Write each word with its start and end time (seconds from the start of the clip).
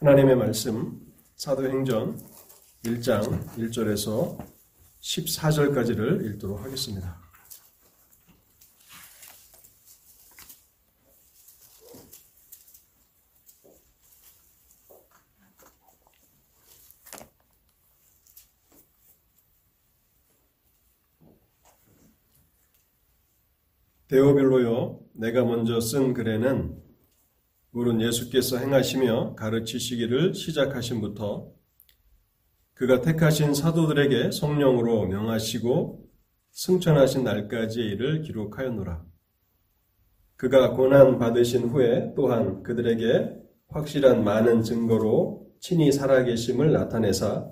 하나님의 0.00 0.36
말씀 0.36 1.00
사도행전 1.36 2.20
1장 2.84 3.48
1절에서 3.56 4.36
14절까지를 5.00 6.26
읽도록 6.26 6.62
하겠습니다. 6.62 7.18
데오빌로요 24.08 25.00
내가 25.14 25.42
먼저 25.42 25.80
쓴 25.80 26.12
글에는 26.12 26.85
물은 27.76 28.00
예수께서 28.00 28.56
행하시며 28.56 29.34
가르치시기를 29.34 30.32
시작하신부터 30.32 31.52
그가 32.72 33.02
택하신 33.02 33.52
사도들에게 33.52 34.30
성령으로 34.30 35.06
명하시고 35.08 36.08
승천하신 36.52 37.22
날까지의 37.22 37.86
일을 37.88 38.22
기록하였노라. 38.22 39.04
그가 40.36 40.72
고난 40.72 41.18
받으신 41.18 41.68
후에 41.68 42.14
또한 42.16 42.62
그들에게 42.62 43.36
확실한 43.68 44.24
많은 44.24 44.62
증거로 44.62 45.46
친히 45.60 45.92
살아계심을 45.92 46.72
나타내사 46.72 47.46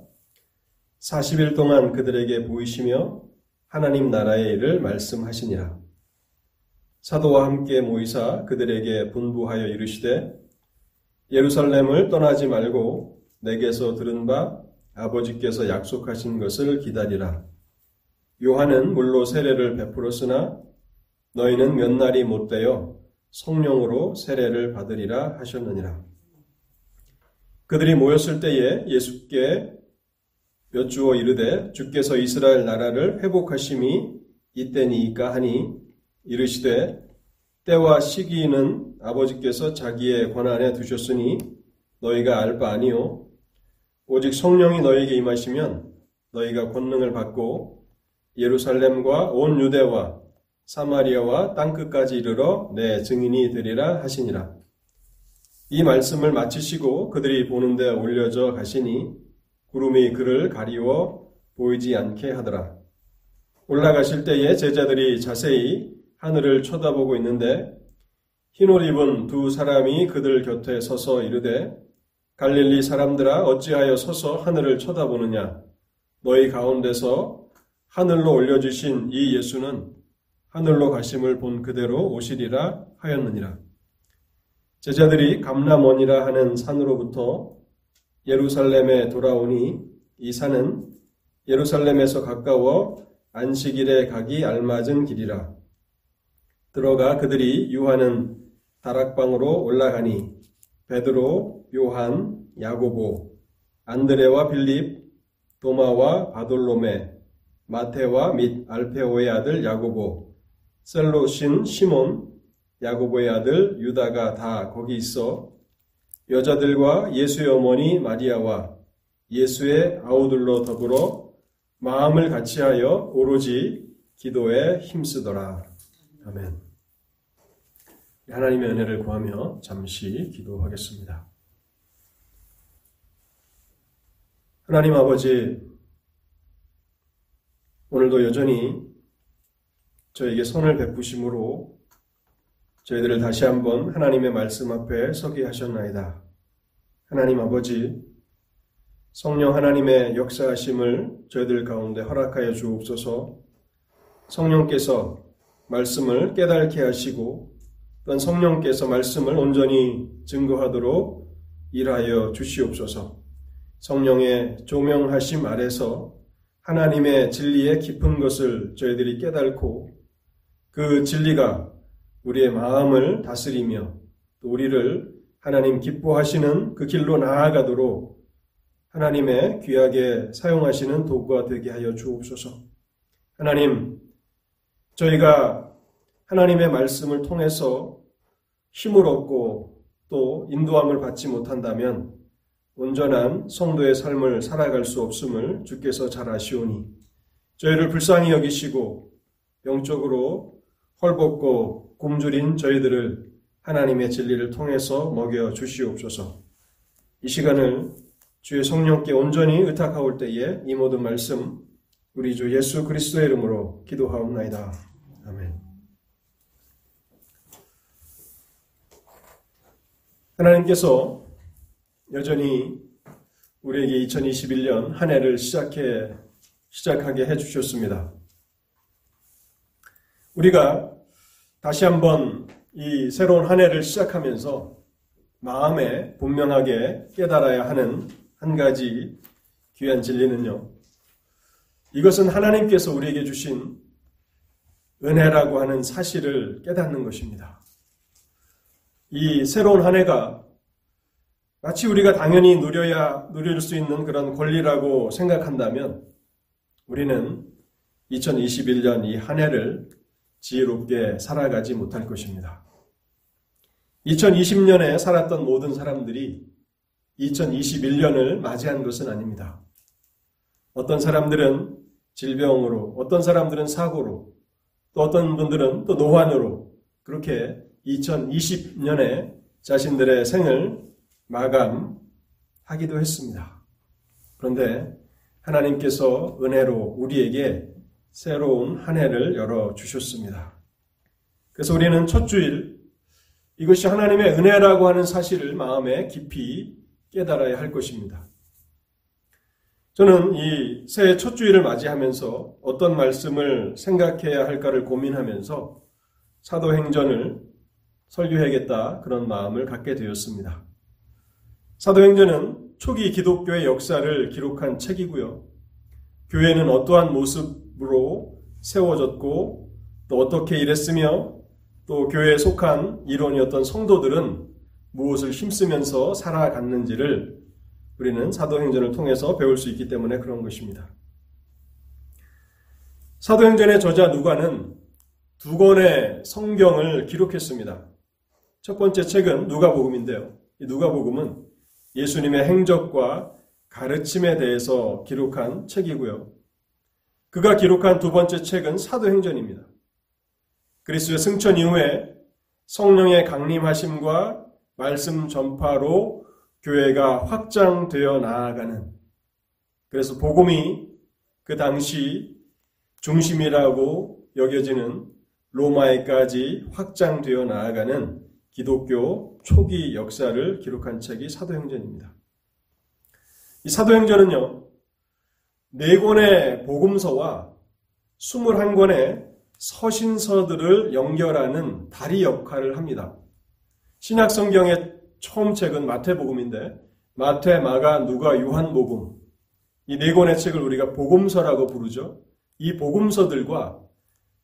40일 1.00 1.54
동안 1.54 1.92
그들에게 1.92 2.46
보이시며 2.46 3.20
하나님 3.68 4.10
나라의 4.10 4.54
일을 4.54 4.80
말씀하시니라. 4.80 5.83
사도와 7.04 7.44
함께 7.44 7.82
모이사 7.82 8.46
그들에게 8.46 9.10
분부하여 9.10 9.66
이르시되 9.66 10.40
예루살렘을 11.30 12.08
떠나지 12.08 12.46
말고 12.46 13.20
내게서 13.40 13.94
들은 13.94 14.24
바 14.24 14.62
아버지께서 14.94 15.68
약속하신 15.68 16.38
것을 16.38 16.78
기다리라. 16.78 17.44
요한은 18.42 18.94
물로 18.94 19.26
세례를 19.26 19.76
베풀었으나 19.76 20.58
너희는 21.34 21.76
몇 21.76 21.90
날이 21.92 22.24
못되어 22.24 22.98
성령으로 23.32 24.14
세례를 24.14 24.72
받으리라 24.72 25.40
하셨느니라. 25.40 26.02
그들이 27.66 27.96
모였을 27.96 28.40
때에 28.40 28.86
예수께 28.88 29.74
여쭈어 30.72 31.16
이르되 31.16 31.70
주께서 31.72 32.16
이스라엘 32.16 32.64
나라를 32.64 33.22
회복하심이 33.22 34.14
이때니이까 34.54 35.34
하니 35.34 35.83
이르시되 36.24 37.02
때와 37.64 38.00
시기는 38.00 38.94
아버지께서 39.00 39.74
자기의 39.74 40.32
권한에 40.32 40.72
두셨으니 40.72 41.38
너희가 42.00 42.40
알 42.40 42.58
바 42.58 42.70
아니요 42.70 43.26
오직 44.06 44.34
성령이 44.34 44.80
너희에게 44.82 45.14
임하시면 45.16 45.92
너희가 46.32 46.72
권능을 46.72 47.12
받고 47.12 47.86
예루살렘과 48.36 49.30
온 49.30 49.60
유대와 49.60 50.20
사마리아와 50.66 51.54
땅 51.54 51.72
끝까지 51.72 52.16
이르러 52.16 52.70
내 52.74 53.02
증인이 53.02 53.52
되리라 53.52 54.02
하시니라. 54.02 54.54
이 55.70 55.82
말씀을 55.82 56.32
마치시고 56.32 57.10
그들이 57.10 57.48
보는데 57.48 57.88
올려져 57.90 58.52
가시니 58.52 59.12
구름이 59.70 60.12
그를 60.12 60.48
가리워 60.48 61.32
보이지 61.56 61.94
않게 61.96 62.32
하더라. 62.32 62.76
올라가실 63.68 64.24
때에 64.24 64.56
제자들이 64.56 65.20
자세히 65.20 65.93
하늘을 66.24 66.62
쳐다보고 66.62 67.16
있는데 67.16 67.78
흰옷 68.52 68.82
입은 68.82 69.26
두 69.26 69.50
사람이 69.50 70.06
그들 70.06 70.42
곁에 70.42 70.80
서서 70.80 71.22
이르되 71.22 71.76
갈릴리 72.36 72.80
사람들아 72.80 73.42
어찌하여 73.42 73.94
서서 73.96 74.36
하늘을 74.36 74.78
쳐다보느냐? 74.78 75.60
너희 76.22 76.48
가운데서 76.48 77.44
하늘로 77.88 78.32
올려주신 78.32 79.10
이 79.12 79.36
예수는 79.36 79.92
하늘로 80.48 80.90
가심을 80.90 81.38
본 81.38 81.60
그대로 81.60 82.10
오시리라 82.14 82.86
하였느니라. 82.96 83.58
제자들이 84.80 85.42
감람원이라 85.42 86.24
하는 86.24 86.56
산으로부터 86.56 87.54
예루살렘에 88.26 89.10
돌아오니 89.10 89.78
이 90.16 90.32
산은 90.32 90.90
예루살렘에서 91.48 92.22
가까워 92.22 93.06
안식일에 93.32 94.06
가기 94.06 94.46
알맞은 94.46 95.04
길이라 95.04 95.63
들어가 96.74 97.18
그들이 97.18 97.72
유하는 97.72 98.36
다락방으로 98.82 99.62
올라가니 99.62 100.34
베드로, 100.88 101.66
요한, 101.74 102.44
야고보, 102.60 103.32
안드레와 103.84 104.48
빌립, 104.48 105.04
도마와 105.60 106.32
바돌로메, 106.32 107.12
마테와 107.66 108.34
및 108.34 108.66
알페오의 108.68 109.30
아들 109.30 109.64
야고보, 109.64 110.34
셀로신 110.82 111.64
시몬, 111.64 112.28
야고보의 112.82 113.30
아들 113.30 113.78
유다가 113.78 114.34
다 114.34 114.70
거기 114.70 114.96
있어 114.96 115.52
여자들과 116.28 117.14
예수의 117.14 117.48
어머니 117.48 118.00
마리아와 118.00 118.76
예수의 119.30 120.00
아우들로 120.04 120.62
더불어 120.64 121.32
마음을 121.78 122.30
같이하여 122.30 123.12
오로지 123.14 123.86
기도에 124.16 124.80
힘쓰더라. 124.80 125.62
아멘. 126.26 126.63
하나님의 128.28 128.70
은혜를 128.70 129.04
구하며 129.04 129.60
잠시 129.62 130.30
기도하겠습니다. 130.34 131.26
하나님 134.62 134.94
아버지, 134.94 135.60
오늘도 137.90 138.24
여전히 138.24 138.82
저에게 140.14 140.42
손을 140.42 140.78
베푸심으로 140.78 141.78
저희들을 142.84 143.20
다시 143.20 143.44
한번 143.44 143.94
하나님의 143.94 144.32
말씀 144.32 144.72
앞에 144.72 145.12
서게 145.12 145.44
하셨나이다. 145.44 146.22
하나님 147.06 147.40
아버지, 147.40 148.02
성령 149.12 149.54
하나님의 149.54 150.16
역사하심을 150.16 151.26
저희들 151.28 151.64
가운데 151.64 152.00
허락하여 152.00 152.52
주옵소서 152.52 153.38
성령께서 154.28 155.22
말씀을 155.68 156.34
깨닫게 156.34 156.82
하시고 156.82 157.53
또한 158.04 158.18
성령께서 158.18 158.86
말씀을 158.86 159.36
온전히 159.36 160.08
증거하도록 160.26 161.24
일하여 161.72 162.32
주시옵소서. 162.32 163.22
성령의 163.80 164.64
조명하심 164.66 165.46
아래서 165.46 166.14
하나님의 166.62 167.30
진리의 167.30 167.80
깊은 167.80 168.20
것을 168.20 168.74
저희들이 168.76 169.18
깨닫고 169.18 169.90
그 170.70 171.04
진리가 171.04 171.72
우리의 172.22 172.50
마음을 172.50 173.22
다스리며 173.22 173.94
또 174.40 174.50
우리를 174.50 175.12
하나님 175.40 175.80
기뻐하시는 175.80 176.74
그 176.74 176.86
길로 176.86 177.18
나아가도록 177.18 178.24
하나님의 178.88 179.60
귀하게 179.60 180.32
사용하시는 180.32 181.04
도구가 181.04 181.46
되게 181.46 181.70
하여 181.70 181.94
주옵소서. 181.94 182.62
하나님, 183.36 184.00
저희가 184.94 185.63
하나님의 186.26 186.70
말씀을 186.70 187.22
통해서 187.22 188.00
힘을 188.72 189.06
얻고 189.06 189.82
또 190.08 190.48
인도함을 190.50 191.00
받지 191.00 191.28
못한다면 191.28 192.14
온전한 192.76 193.48
성도의 193.48 193.94
삶을 193.94 194.42
살아갈 194.42 194.84
수 194.84 195.02
없음을 195.02 195.64
주께서 195.64 196.08
잘 196.08 196.28
아시오니 196.28 196.86
저희를 197.56 197.88
불쌍히 197.88 198.30
여기시고 198.30 199.12
영적으로 199.66 200.60
헐벗고 201.00 201.96
굶주린 201.98 202.56
저희들을 202.56 203.32
하나님의 203.62 204.10
진리를 204.10 204.50
통해서 204.50 205.10
먹여 205.10 205.52
주시옵소서. 205.52 206.42
이 207.22 207.28
시간을 207.28 207.92
주의 208.42 208.62
성령께 208.62 209.12
온전히 209.12 209.60
의탁하올 209.62 210.18
때에 210.18 210.62
이 210.66 210.74
모든 210.74 211.02
말씀 211.02 211.60
우리 212.14 212.36
주 212.36 212.54
예수 212.54 212.84
그리스도의 212.84 213.26
이름으로 213.26 213.84
기도하옵나이다. 213.86 214.72
아멘. 215.26 215.54
하나님께서 220.36 221.24
여전히 222.12 222.80
우리에게 223.62 224.06
2021년 224.06 224.92
한 224.92 225.10
해를 225.10 225.38
시작해, 225.38 226.12
시작하게 226.70 227.26
해주셨습니다. 227.26 228.12
우리가 230.34 230.92
다시 231.60 231.84
한번 231.84 232.48
이 232.72 233.10
새로운 233.10 233.46
한 233.46 233.60
해를 233.60 233.82
시작하면서 233.82 234.76
마음에 235.38 236.16
분명하게 236.16 237.08
깨달아야 237.14 237.68
하는 237.68 238.08
한 238.36 238.56
가지 238.56 239.16
귀한 239.76 240.02
진리는요. 240.02 240.68
이것은 241.92 242.28
하나님께서 242.28 242.92
우리에게 242.92 243.24
주신 243.24 243.80
은혜라고 245.04 245.60
하는 245.60 245.82
사실을 245.82 246.62
깨닫는 246.62 247.04
것입니다. 247.04 247.63
이 249.10 249.44
새로운 249.44 249.82
한 249.82 249.96
해가 249.96 250.44
마치 251.60 251.86
우리가 251.86 252.14
당연히 252.14 252.56
누려야 252.56 253.28
누릴 253.32 253.60
수 253.60 253.76
있는 253.76 254.04
그런 254.04 254.34
권리라고 254.34 255.10
생각한다면 255.10 256.02
우리는 256.86 257.44
2021년 258.10 259.04
이 259.06 259.16
한 259.16 259.38
해를 259.38 259.88
지혜롭게 260.40 261.18
살아가지 261.18 261.74
못할 261.74 262.06
것입니다. 262.06 262.62
2020년에 264.06 264.98
살았던 264.98 265.44
모든 265.46 265.72
사람들이 265.72 266.44
2021년을 267.18 268.36
맞이한 268.40 268.82
것은 268.82 269.08
아닙니다. 269.08 269.58
어떤 270.74 271.00
사람들은 271.00 271.78
질병으로, 272.14 272.96
어떤 272.98 273.22
사람들은 273.22 273.66
사고로, 273.66 274.34
또 274.92 275.00
어떤 275.00 275.36
분들은 275.36 275.86
또 275.86 275.94
노환으로 275.94 276.74
그렇게 277.02 277.63
2020년에 277.86 279.34
자신들의 279.62 280.24
생을 280.24 280.78
마감하기도 281.26 282.98
했습니다. 282.98 283.62
그런데 284.36 284.94
하나님께서 285.40 286.38
은혜로 286.42 286.96
우리에게 286.98 287.68
새로운 288.10 288.78
한 288.78 288.96
해를 288.96 289.36
열어 289.36 289.74
주셨습니다. 289.74 290.58
그래서 291.52 291.74
우리는 291.74 292.06
첫 292.06 292.26
주일 292.26 292.78
이것이 293.56 293.86
하나님의 293.86 294.32
은혜라고 294.34 294.88
하는 294.88 295.04
사실을 295.04 295.54
마음에 295.54 296.08
깊이 296.08 296.76
깨달아야 297.10 297.58
할 297.58 297.70
것입니다. 297.70 298.26
저는 299.94 300.34
이 300.34 300.88
새해 300.88 301.16
첫 301.16 301.36
주일을 301.36 301.62
맞이하면서 301.62 302.56
어떤 302.62 302.96
말씀을 302.96 303.76
생각해야 303.76 304.44
할까를 304.46 304.84
고민하면서 304.84 305.80
사도행전을 306.42 307.53
설교해야겠다 308.14 309.00
그런 309.00 309.26
마음을 309.26 309.66
갖게 309.66 309.96
되었습니다. 309.96 310.62
사도행전은 311.78 312.74
초기 312.78 313.10
기독교의 313.10 313.64
역사를 313.64 314.28
기록한 314.30 314.78
책이고요. 314.78 315.44
교회는 316.30 316.68
어떠한 316.68 317.12
모습으로 317.12 318.40
세워졌고 318.60 319.72
또 320.08 320.18
어떻게 320.18 320.58
일했으며 320.58 321.34
또 321.86 322.08
교회에 322.08 322.38
속한 322.38 323.04
일원이었던 323.08 323.64
성도들은 323.64 324.48
무엇을 324.92 325.32
힘쓰면서 325.32 326.14
살아갔는지를 326.14 327.42
우리는 327.98 328.30
사도행전을 328.30 328.92
통해서 328.92 329.36
배울 329.36 329.56
수 329.56 329.70
있기 329.70 329.88
때문에 329.88 330.18
그런 330.18 330.42
것입니다. 330.42 330.88
사도행전의 333.18 333.80
저자 333.80 334.08
누가는 334.08 334.74
두 335.38 335.58
권의 335.58 336.22
성경을 336.24 337.06
기록했습니다. 337.06 337.93
첫 338.64 338.78
번째 338.78 339.02
책은 339.02 339.48
누가복음인데요. 339.48 340.38
이 340.58 340.64
누가복음은 340.64 341.44
예수님의 341.96 342.44
행적과 342.44 343.36
가르침에 343.68 344.38
대해서 344.38 345.04
기록한 345.06 345.68
책이고요. 345.68 346.32
그가 347.28 347.56
기록한 347.56 347.98
두 347.98 348.10
번째 348.10 348.40
책은 348.40 348.78
사도행전입니다. 348.78 349.60
그리스도의 350.84 351.18
승천 351.18 351.58
이후에 351.58 352.16
성령의 352.64 353.26
강림하심과 353.26 354.46
말씀 354.76 355.28
전파로 355.28 356.24
교회가 356.62 357.26
확장되어 357.26 358.20
나아가는 358.20 358.90
그래서 359.90 360.16
복음이 360.16 360.88
그 361.42 361.56
당시 361.56 362.34
중심이라고 363.02 364.26
여겨지는 364.36 365.12
로마에까지 365.50 366.68
확장되어 366.72 367.44
나아가는 367.44 368.23
기독교 368.54 369.38
초기 369.42 369.94
역사를 369.96 370.60
기록한 370.60 371.00
책이 371.00 371.28
사도행전입니다. 371.28 372.14
이 373.64 373.68
사도행전은요, 373.68 374.64
네 375.70 375.98
권의 375.98 376.64
복음서와 376.64 377.52
21권의 378.18 379.26
서신서들을 379.58 380.94
연결하는 380.94 381.90
다리 381.90 382.22
역할을 382.22 382.76
합니다. 382.76 383.16
신약 383.98 384.30
성경의 384.30 384.94
처음 385.20 385.54
책은 385.54 385.84
마태복음인데 385.84 386.76
마태, 387.14 387.58
마가, 387.60 388.06
누가, 388.06 388.40
요한복음 388.40 389.14
이 389.86 389.98
네 389.98 390.12
권의 390.12 390.38
책을 390.38 390.62
우리가 390.62 390.92
복음서라고 390.92 391.66
부르죠. 391.66 392.22
이 392.58 392.76
복음서들과 392.76 393.80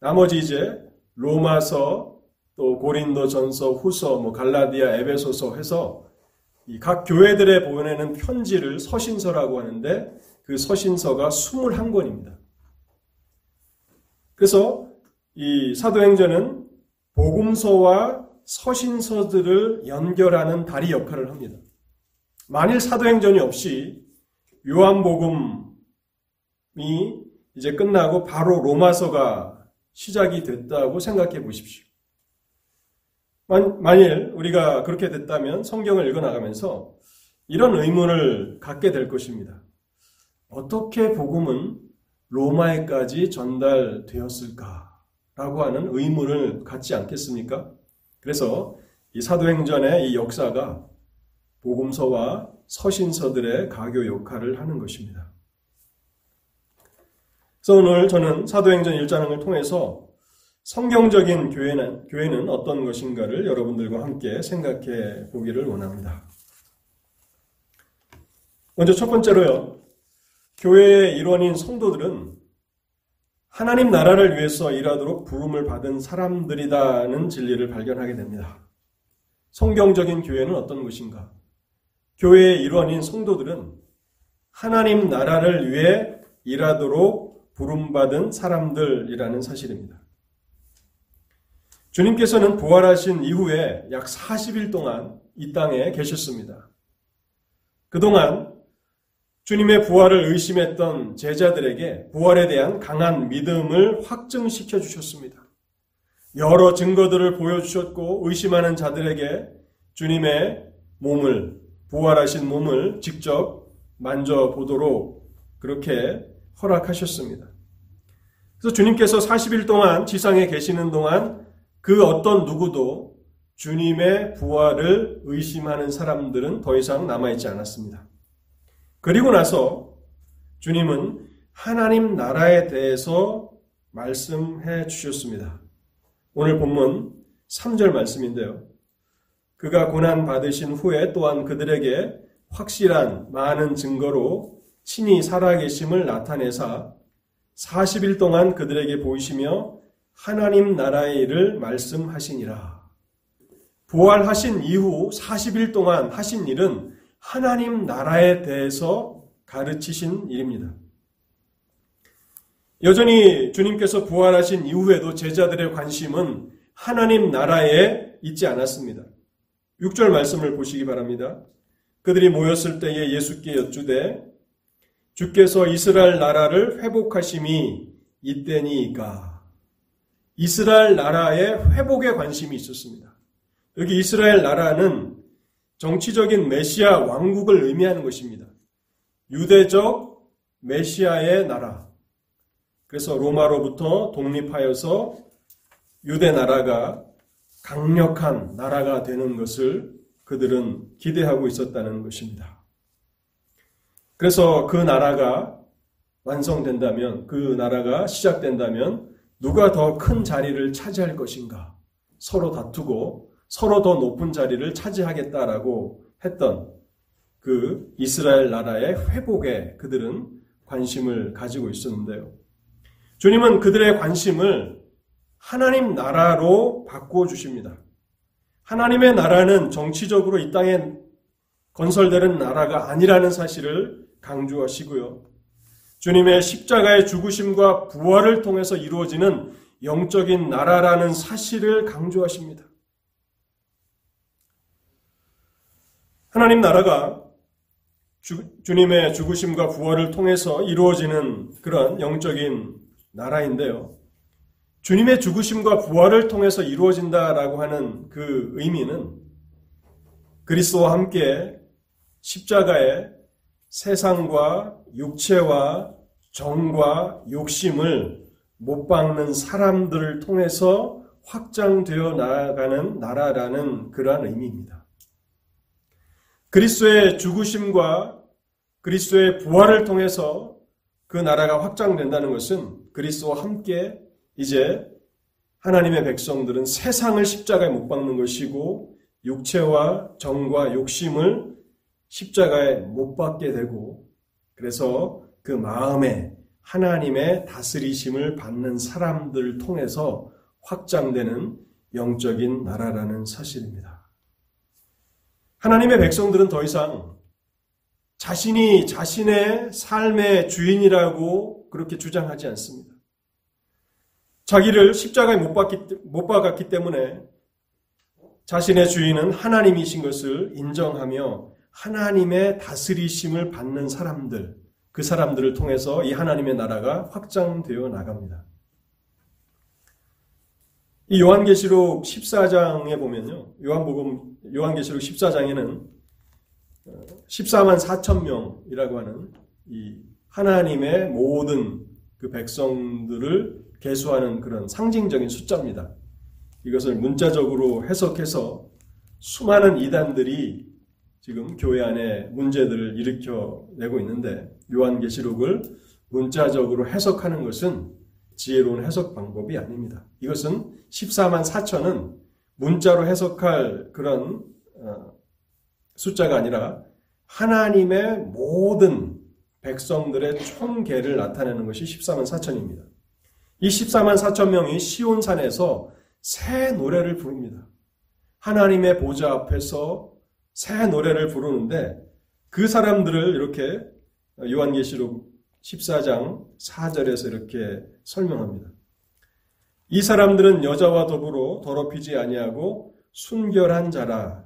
나머지 0.00 0.38
이제 0.38 0.82
로마서, 1.14 2.19
또 2.56 2.78
고린도 2.78 3.28
전서, 3.28 3.72
후서, 3.72 4.18
뭐 4.18 4.32
갈라디아, 4.32 4.96
에베소서 4.96 5.56
해서 5.56 6.04
이각 6.66 7.04
교회들에 7.04 7.70
보내는 7.70 8.12
편지를 8.12 8.78
서신서라고 8.78 9.60
하는데 9.60 10.12
그 10.42 10.56
서신서가 10.56 11.28
21권입니다. 11.28 12.36
그래서 14.34 14.88
이 15.34 15.74
사도행전은 15.74 16.66
복음서와 17.14 18.26
서신서들을 18.44 19.86
연결하는 19.86 20.64
다리 20.64 20.90
역할을 20.90 21.30
합니다. 21.30 21.56
만일 22.48 22.80
사도행전이 22.80 23.38
없이 23.38 24.04
요한복음이 24.66 25.70
이제 27.56 27.74
끝나고 27.74 28.24
바로 28.24 28.62
로마서가 28.62 29.66
시작이 29.92 30.42
됐다고 30.42 30.98
생각해 31.00 31.42
보십시오. 31.42 31.89
만일 33.58 34.32
우리가 34.36 34.84
그렇게 34.84 35.10
됐다면 35.10 35.64
성경을 35.64 36.08
읽어나가면서 36.08 36.94
이런 37.48 37.76
의문을 37.76 38.60
갖게 38.60 38.92
될 38.92 39.08
것입니다. 39.08 39.62
어떻게 40.48 41.12
복음은 41.12 41.80
로마에까지 42.28 43.30
전달되었을까? 43.30 44.88
라고 45.34 45.62
하는 45.64 45.88
의문을 45.90 46.62
갖지 46.62 46.94
않겠습니까? 46.94 47.72
그래서 48.20 48.76
이 49.14 49.20
사도행전의 49.20 50.10
이 50.10 50.14
역사가 50.14 50.86
복음서와 51.62 52.50
서신서들의 52.68 53.68
가교 53.68 54.06
역할을 54.06 54.60
하는 54.60 54.78
것입니다. 54.78 55.32
그래서 57.60 57.80
오늘 57.80 58.06
저는 58.06 58.46
사도행전 58.46 58.94
1장을 58.94 59.42
통해서 59.42 60.09
성경적인 60.62 61.50
교회는, 61.50 62.06
교회는 62.08 62.48
어떤 62.48 62.84
것인가를 62.84 63.46
여러분들과 63.46 64.02
함께 64.02 64.42
생각해 64.42 65.30
보기를 65.30 65.66
원합니다. 65.66 66.28
먼저 68.76 68.92
첫 68.92 69.10
번째로요. 69.10 69.80
교회의 70.58 71.16
일원인 71.16 71.54
성도들은 71.54 72.38
하나님 73.48 73.90
나라를 73.90 74.36
위해서 74.36 74.70
일하도록 74.70 75.24
부름을 75.24 75.64
받은 75.64 75.98
사람들이다는 76.00 77.28
진리를 77.28 77.68
발견하게 77.68 78.14
됩니다. 78.14 78.58
성경적인 79.50 80.22
교회는 80.22 80.54
어떤 80.54 80.84
것인가? 80.84 81.32
교회의 82.18 82.62
일원인 82.62 83.02
성도들은 83.02 83.72
하나님 84.50 85.08
나라를 85.08 85.72
위해 85.72 86.20
일하도록 86.44 87.54
부름받은 87.54 88.30
사람들이라는 88.30 89.42
사실입니다. 89.42 90.00
주님께서는 91.92 92.56
부활하신 92.56 93.24
이후에 93.24 93.86
약 93.90 94.04
40일 94.04 94.70
동안 94.70 95.18
이 95.36 95.52
땅에 95.52 95.90
계셨습니다. 95.90 96.70
그동안 97.88 98.54
주님의 99.44 99.82
부활을 99.82 100.32
의심했던 100.32 101.16
제자들에게 101.16 102.10
부활에 102.12 102.46
대한 102.46 102.78
강한 102.78 103.28
믿음을 103.28 104.02
확증시켜 104.04 104.78
주셨습니다. 104.78 105.44
여러 106.36 106.74
증거들을 106.74 107.38
보여주셨고 107.38 108.22
의심하는 108.28 108.76
자들에게 108.76 109.48
주님의 109.94 110.66
몸을, 110.98 111.58
부활하신 111.88 112.48
몸을 112.48 113.00
직접 113.00 113.66
만져보도록 113.96 115.28
그렇게 115.58 116.24
허락하셨습니다. 116.62 117.48
그래서 118.58 118.74
주님께서 118.74 119.18
40일 119.18 119.66
동안 119.66 120.06
지상에 120.06 120.46
계시는 120.46 120.92
동안 120.92 121.49
그 121.80 122.04
어떤 122.04 122.44
누구도 122.44 123.16
주님의 123.56 124.34
부활을 124.34 125.22
의심하는 125.24 125.90
사람들은 125.90 126.60
더 126.60 126.76
이상 126.76 127.06
남아있지 127.06 127.48
않았습니다. 127.48 128.08
그리고 129.00 129.30
나서 129.30 129.98
주님은 130.60 131.28
하나님 131.52 132.16
나라에 132.16 132.68
대해서 132.68 133.50
말씀해 133.90 134.86
주셨습니다. 134.86 135.60
오늘 136.34 136.58
본문 136.58 137.14
3절 137.48 137.92
말씀인데요. 137.92 138.62
그가 139.56 139.90
고난 139.90 140.24
받으신 140.24 140.72
후에 140.72 141.12
또한 141.12 141.44
그들에게 141.44 142.18
확실한 142.48 143.30
많은 143.32 143.74
증거로 143.74 144.62
친히 144.84 145.22
살아계심을 145.22 146.06
나타내사 146.06 146.94
40일 147.56 148.18
동안 148.18 148.54
그들에게 148.54 149.00
보이시며 149.00 149.79
하나님 150.22 150.76
나라의 150.76 151.20
일을 151.20 151.58
말씀하시니라. 151.60 152.78
부활하신 153.86 154.62
이후 154.64 155.08
40일 155.08 155.72
동안 155.72 156.10
하신 156.10 156.46
일은 156.46 156.94
하나님 157.18 157.86
나라에 157.86 158.42
대해서 158.42 159.24
가르치신 159.46 160.30
일입니다. 160.30 160.74
여전히 162.82 163.50
주님께서 163.52 164.04
부활하신 164.04 164.66
이후에도 164.66 165.14
제자들의 165.14 165.72
관심은 165.72 166.50
하나님 166.74 167.30
나라에 167.30 168.12
있지 168.20 168.46
않았습니다. 168.46 169.04
6절 169.80 170.10
말씀을 170.10 170.54
보시기 170.54 170.84
바랍니다. 170.84 171.40
그들이 172.02 172.28
모였을 172.28 172.78
때에 172.78 173.10
예수께 173.10 173.56
여쭈되 173.56 174.22
주께서 175.14 175.66
이스라엘 175.66 176.18
나라를 176.18 176.82
회복하심이 176.82 177.88
이때니까 178.20 179.29
이스라엘 180.40 180.96
나라의 180.96 181.70
회복에 181.72 182.12
관심이 182.12 182.56
있었습니다. 182.56 183.14
여기 183.76 183.98
이스라엘 183.98 184.42
나라는 184.42 185.22
정치적인 185.76 186.48
메시아 186.48 187.00
왕국을 187.00 187.64
의미하는 187.64 188.02
것입니다. 188.02 188.46
유대적 189.30 190.30
메시아의 190.60 191.46
나라. 191.46 191.86
그래서 192.86 193.18
로마로부터 193.18 194.12
독립하여서 194.12 195.18
유대 196.04 196.32
나라가 196.32 197.04
강력한 197.62 198.56
나라가 198.56 199.02
되는 199.02 199.36
것을 199.36 199.92
그들은 200.24 200.96
기대하고 200.96 201.48
있었다는 201.48 202.02
것입니다. 202.02 202.64
그래서 204.16 204.66
그 204.66 204.78
나라가 204.78 205.60
완성된다면, 206.24 207.26
그 207.26 207.34
나라가 207.58 208.06
시작된다면 208.06 209.09
누가 209.40 209.72
더 209.72 209.96
큰 209.96 210.22
자리를 210.22 210.72
차지할 210.72 211.16
것인가? 211.16 211.74
서로 212.18 212.50
다투고 212.50 213.32
서로 213.48 213.82
더 213.82 213.94
높은 213.94 214.32
자리를 214.32 214.74
차지하겠다라고 214.74 216.04
했던 216.24 216.72
그 217.40 217.92
이스라엘 217.96 218.50
나라의 218.50 219.08
회복에 219.08 219.76
그들은 219.78 220.28
관심을 220.66 221.32
가지고 221.32 221.70
있었는데요. 221.70 222.32
주님은 223.18 223.60
그들의 223.60 223.98
관심을 223.98 224.78
하나님 225.38 225.94
나라로 225.94 226.84
바꿔주십니다. 226.84 227.78
하나님의 228.62 229.14
나라는 229.14 229.70
정치적으로 229.70 230.38
이 230.38 230.50
땅에 230.52 230.92
건설되는 231.72 232.38
나라가 232.38 232.90
아니라는 232.90 233.30
사실을 233.30 234.06
강조하시고요. 234.20 235.29
주님의 236.00 236.40
십자가의 236.40 237.06
죽으심과 237.06 237.88
부활을 237.88 238.40
통해서 238.40 238.74
이루어지는 238.74 239.54
영적인 239.82 240.48
나라라는 240.48 241.12
사실을 241.12 241.84
강조하십니다. 241.84 242.64
하나님 246.30 246.60
나라가 246.62 247.22
주, 248.22 248.44
주님의 248.62 249.12
죽으심과 249.14 249.68
부활을 249.68 250.10
통해서 250.10 250.62
이루어지는 250.62 251.60
그런 251.60 252.00
영적인 252.00 252.76
나라인데요. 253.12 253.94
주님의 254.82 255.20
죽으심과 255.20 255.80
부활을 255.80 256.28
통해서 256.28 256.62
이루어진다라고 256.62 257.60
하는 257.60 258.08
그 258.08 258.52
의미는 258.54 259.20
그리스도와 260.44 260.92
함께 260.92 261.58
십자가에 262.22 263.08
세상과 263.68 264.79
육체와 264.94 265.94
정과 266.32 267.24
욕심을 267.30 268.24
못 268.56 268.86
박는 268.86 269.32
사람들을 269.32 270.20
통해서 270.20 271.02
확장되어 271.24 272.14
나아가는 272.14 272.98
나라라는 272.98 273.90
그러한 273.90 274.26
의미입니다. 274.26 274.86
그리스도의 276.50 277.18
죽으심과 277.18 278.20
그리스도의 278.82 279.38
부활을 279.38 279.84
통해서 279.84 280.56
그 281.06 281.16
나라가 281.16 281.62
확장된다는 281.62 282.30
것은 282.32 282.92
그리스도와 282.92 283.42
함께 283.42 284.00
이제 284.36 284.86
하나님의 285.60 286.04
백성들은 286.04 286.64
세상을 286.64 287.24
십자가에 287.24 287.68
못 287.68 287.88
박는 287.88 288.16
것이고 288.16 288.96
육체와 289.24 290.16
정과 290.18 290.72
욕심을 290.74 291.54
십자가에 292.08 292.76
못 292.76 293.16
박게 293.16 293.52
되고 293.52 294.09
그래서 294.60 295.22
그 295.42 295.52
마음에 295.52 296.36
하나님의 296.60 297.46
다스리심을 297.46 298.36
받는 298.36 298.78
사람들을 298.78 299.58
통해서 299.58 300.30
확장되는 300.62 301.58
영적인 301.94 302.64
나라라는 302.64 303.24
사실입니다. 303.24 304.08
하나님의 305.58 305.98
백성들은 305.98 306.48
더 306.48 306.62
이상 306.62 307.18
자신이 308.18 308.86
자신의 308.86 309.72
삶의 309.72 310.50
주인이라고 310.50 311.70
그렇게 311.70 311.96
주장하지 311.96 312.46
않습니다. 312.48 312.94
자기를 314.44 314.92
십자가에 314.92 315.36
못, 315.36 315.54
박기, 315.54 315.78
못 316.04 316.26
박았기 316.26 316.68
때문에 316.68 317.22
자신의 318.44 318.88
주인은 318.88 319.32
하나님이신 319.32 320.02
것을 320.02 320.52
인정하며 320.54 321.59
하나님의 321.80 322.58
다스리심을 322.58 323.50
받는 323.50 323.88
사람들, 323.88 324.54
그 324.92 325.02
사람들을 325.02 325.54
통해서 325.54 326.04
이 326.04 326.12
하나님의 326.12 326.54
나라가 326.56 327.08
확장되어 327.10 327.88
나갑니다. 327.88 328.44
이 331.08 331.22
요한계시록 331.22 332.04
14장에 332.04 332.98
보면요. 332.98 333.54
요한복음, 333.64 334.36
요한계시록 334.54 335.00
14장에는 335.00 335.88
14만 337.26 337.78
4천 337.78 338.24
명이라고 338.24 338.98
하는 338.98 339.32
이 339.66 339.96
하나님의 340.28 341.08
모든 341.08 341.86
그 342.18 342.30
백성들을 342.30 343.70
개수하는 343.80 344.42
그런 344.42 344.68
상징적인 344.68 345.30
숫자입니다. 345.30 345.90
이것을 346.64 346.96
문자적으로 346.96 347.86
해석해서 347.86 348.68
수많은 349.18 349.78
이단들이 349.78 350.69
지금 351.30 351.56
교회 351.56 351.80
안에 351.80 352.24
문제들을 352.32 352.98
일으켜내고 352.98 354.00
있는데 354.00 354.52
요한계시록을 354.72 355.62
문자적으로 356.08 356.88
해석하는 356.88 357.44
것은 357.44 357.92
지혜로운 358.34 358.84
해석 358.84 359.14
방법이 359.14 359.56
아닙니다. 359.56 360.04
이것은 360.18 360.72
14만 360.90 361.44
4천은 361.44 362.16
문자로 362.56 363.06
해석할 363.06 363.92
그런 363.92 364.42
어, 364.74 365.12
숫자가 365.94 366.34
아니라 366.34 366.82
하나님의 367.26 368.24
모든 368.32 369.20
백성들의 369.60 370.36
총계를 370.40 371.16
나타내는 371.16 371.64
것이 371.64 371.84
14만 371.84 372.24
4천입니다. 372.24 372.82
이 373.60 373.68
14만 373.68 374.16
4천 374.16 374.48
명이 374.48 374.80
시온산에서 374.80 375.92
새 376.22 376.72
노래를 376.72 377.18
부릅니다. 377.18 377.68
하나님의 378.40 378.98
보좌 378.98 379.30
앞에서 379.30 380.09
새 380.52 380.86
노래를 380.86 381.28
부르는데 381.28 381.96
그 382.50 382.66
사람들을 382.66 383.34
이렇게 383.34 383.80
요한계시록 384.42 385.30
14장 385.62 386.46
4절에서 386.58 387.28
이렇게 387.28 387.82
설명합니다. 388.04 388.70
이 389.88 390.02
사람들은 390.02 390.64
여자와 390.64 391.06
더불어 391.06 391.60
더럽히지 391.62 392.16
아니하고 392.16 392.94
순결한 393.12 393.90
자라 393.90 394.44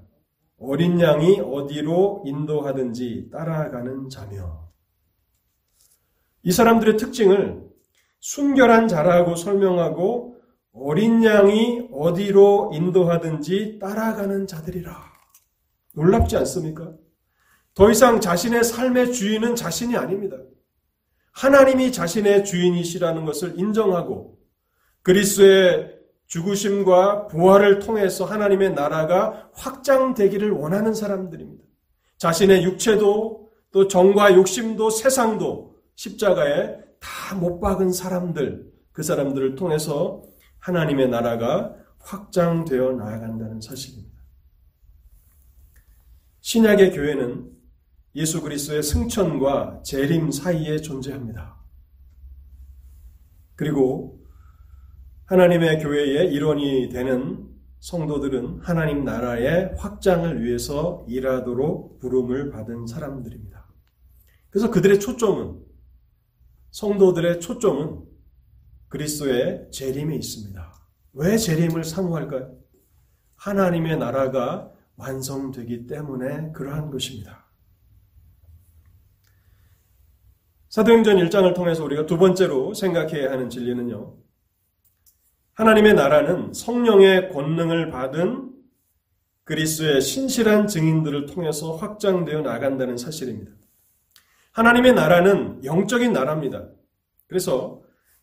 어린 0.59 1.01
양이 1.01 1.41
어디로 1.41 2.25
인도하든지 2.27 3.31
따라가는 3.31 4.09
자며 4.09 4.71
이 6.43 6.53
사람들의 6.53 6.97
특징을 6.97 7.65
순결한 8.21 8.89
자라고 8.89 9.37
설명하고 9.37 10.37
어린 10.73 11.23
양이 11.25 11.89
어디로 11.93 12.73
인도하든지 12.75 13.79
따라가는 13.79 14.47
자들이라. 14.47 15.13
놀랍지 15.95 16.37
않습니까? 16.37 16.93
더 17.75 17.91
이상 17.91 18.21
자신의 18.21 18.63
삶의 18.63 19.13
주인은 19.13 19.57
자신이 19.57 19.97
아닙니다. 19.97 20.37
하나님이 21.33 21.91
자신의 21.93 22.45
주인이시라는 22.45 23.25
것을 23.25 23.59
인정하고 23.59 24.39
그리스의 25.03 25.93
죽으심과 26.27 27.27
부활을 27.27 27.81
통해서 27.81 28.25
하나님의 28.25 28.75
나라가 28.75 29.51
확장되기를 29.55 30.51
원하는 30.53 30.95
사람들입니다. 30.95 31.65
자신의 32.19 32.65
육체도 32.65 33.51
또 33.73 33.89
정과 33.89 34.35
욕심도 34.35 34.91
세상도 34.91 35.77
십자가에 35.97 36.85
다 37.01 37.35
못 37.35 37.61
박은 37.61 37.93
사람들, 37.93 38.73
그 38.93 39.03
사람들을 39.03 39.57
통해서 39.57 40.23
하나님의 40.61 41.09
나라가 41.09 41.75
확장되어 41.99 42.93
나아간다는 42.93 43.61
사실입니다. 43.61 44.13
신약의 46.45 46.93
교회는 46.93 47.51
예수 48.17 48.43
그리스도의 48.43 48.83
승천과 48.83 49.81
재림 49.83 50.31
사이에 50.31 50.77
존재합니다. 50.77 51.57
그리고 53.57 54.23
하나님의 55.25 55.79
교회의 55.83 56.31
일원이 56.35 56.91
되는 56.91 57.49
성도들은 57.81 58.61
하나님 58.61 59.05
나라의 59.05 59.75
확장을 59.79 60.45
위해서 60.45 61.07
일하도록 61.09 62.01
부름을 62.01 62.51
받은 62.51 62.89
사람들입니다. 62.89 63.67
그래서 64.51 64.71
그들의 64.71 65.01
초점은 65.01 65.65
성도들의 66.73 67.41
초점은 67.41 68.03
그리스도의 68.89 69.71
재림에 69.73 70.15
있습니다. 70.15 70.75
왜 71.15 71.39
재림을 71.39 71.85
사모할까요? 71.85 72.55
하나님의 73.37 73.97
나라가 73.97 74.74
완성되기 74.97 75.87
때문에 75.87 76.53
그러한 76.53 76.91
것입니다. 76.91 77.45
사도행전 80.69 81.17
1장을 81.19 81.55
통해서 81.55 81.85
우리가 81.85 82.07
두 82.07 82.19
번째로 82.19 82.75
생각해야 82.75 83.31
하는 83.31 83.49
진리는요. 83.49 84.17
하나님의 85.55 85.95
나라는 85.95 86.53
성령의 86.53 87.29
권능을 87.31 87.91
받은 87.91 88.51
그리스의 89.45 90.01
신실한 90.01 90.67
증인들을 90.67 91.27
통해서 91.27 91.77
확장되어 91.77 92.41
나간다는 92.41 92.97
사실입니다. 92.97 93.53
하나님의 94.53 94.95
나라는 94.95 95.65
영적인 95.65 96.13
나라입니다. 96.13 96.69
그래서 97.29 97.83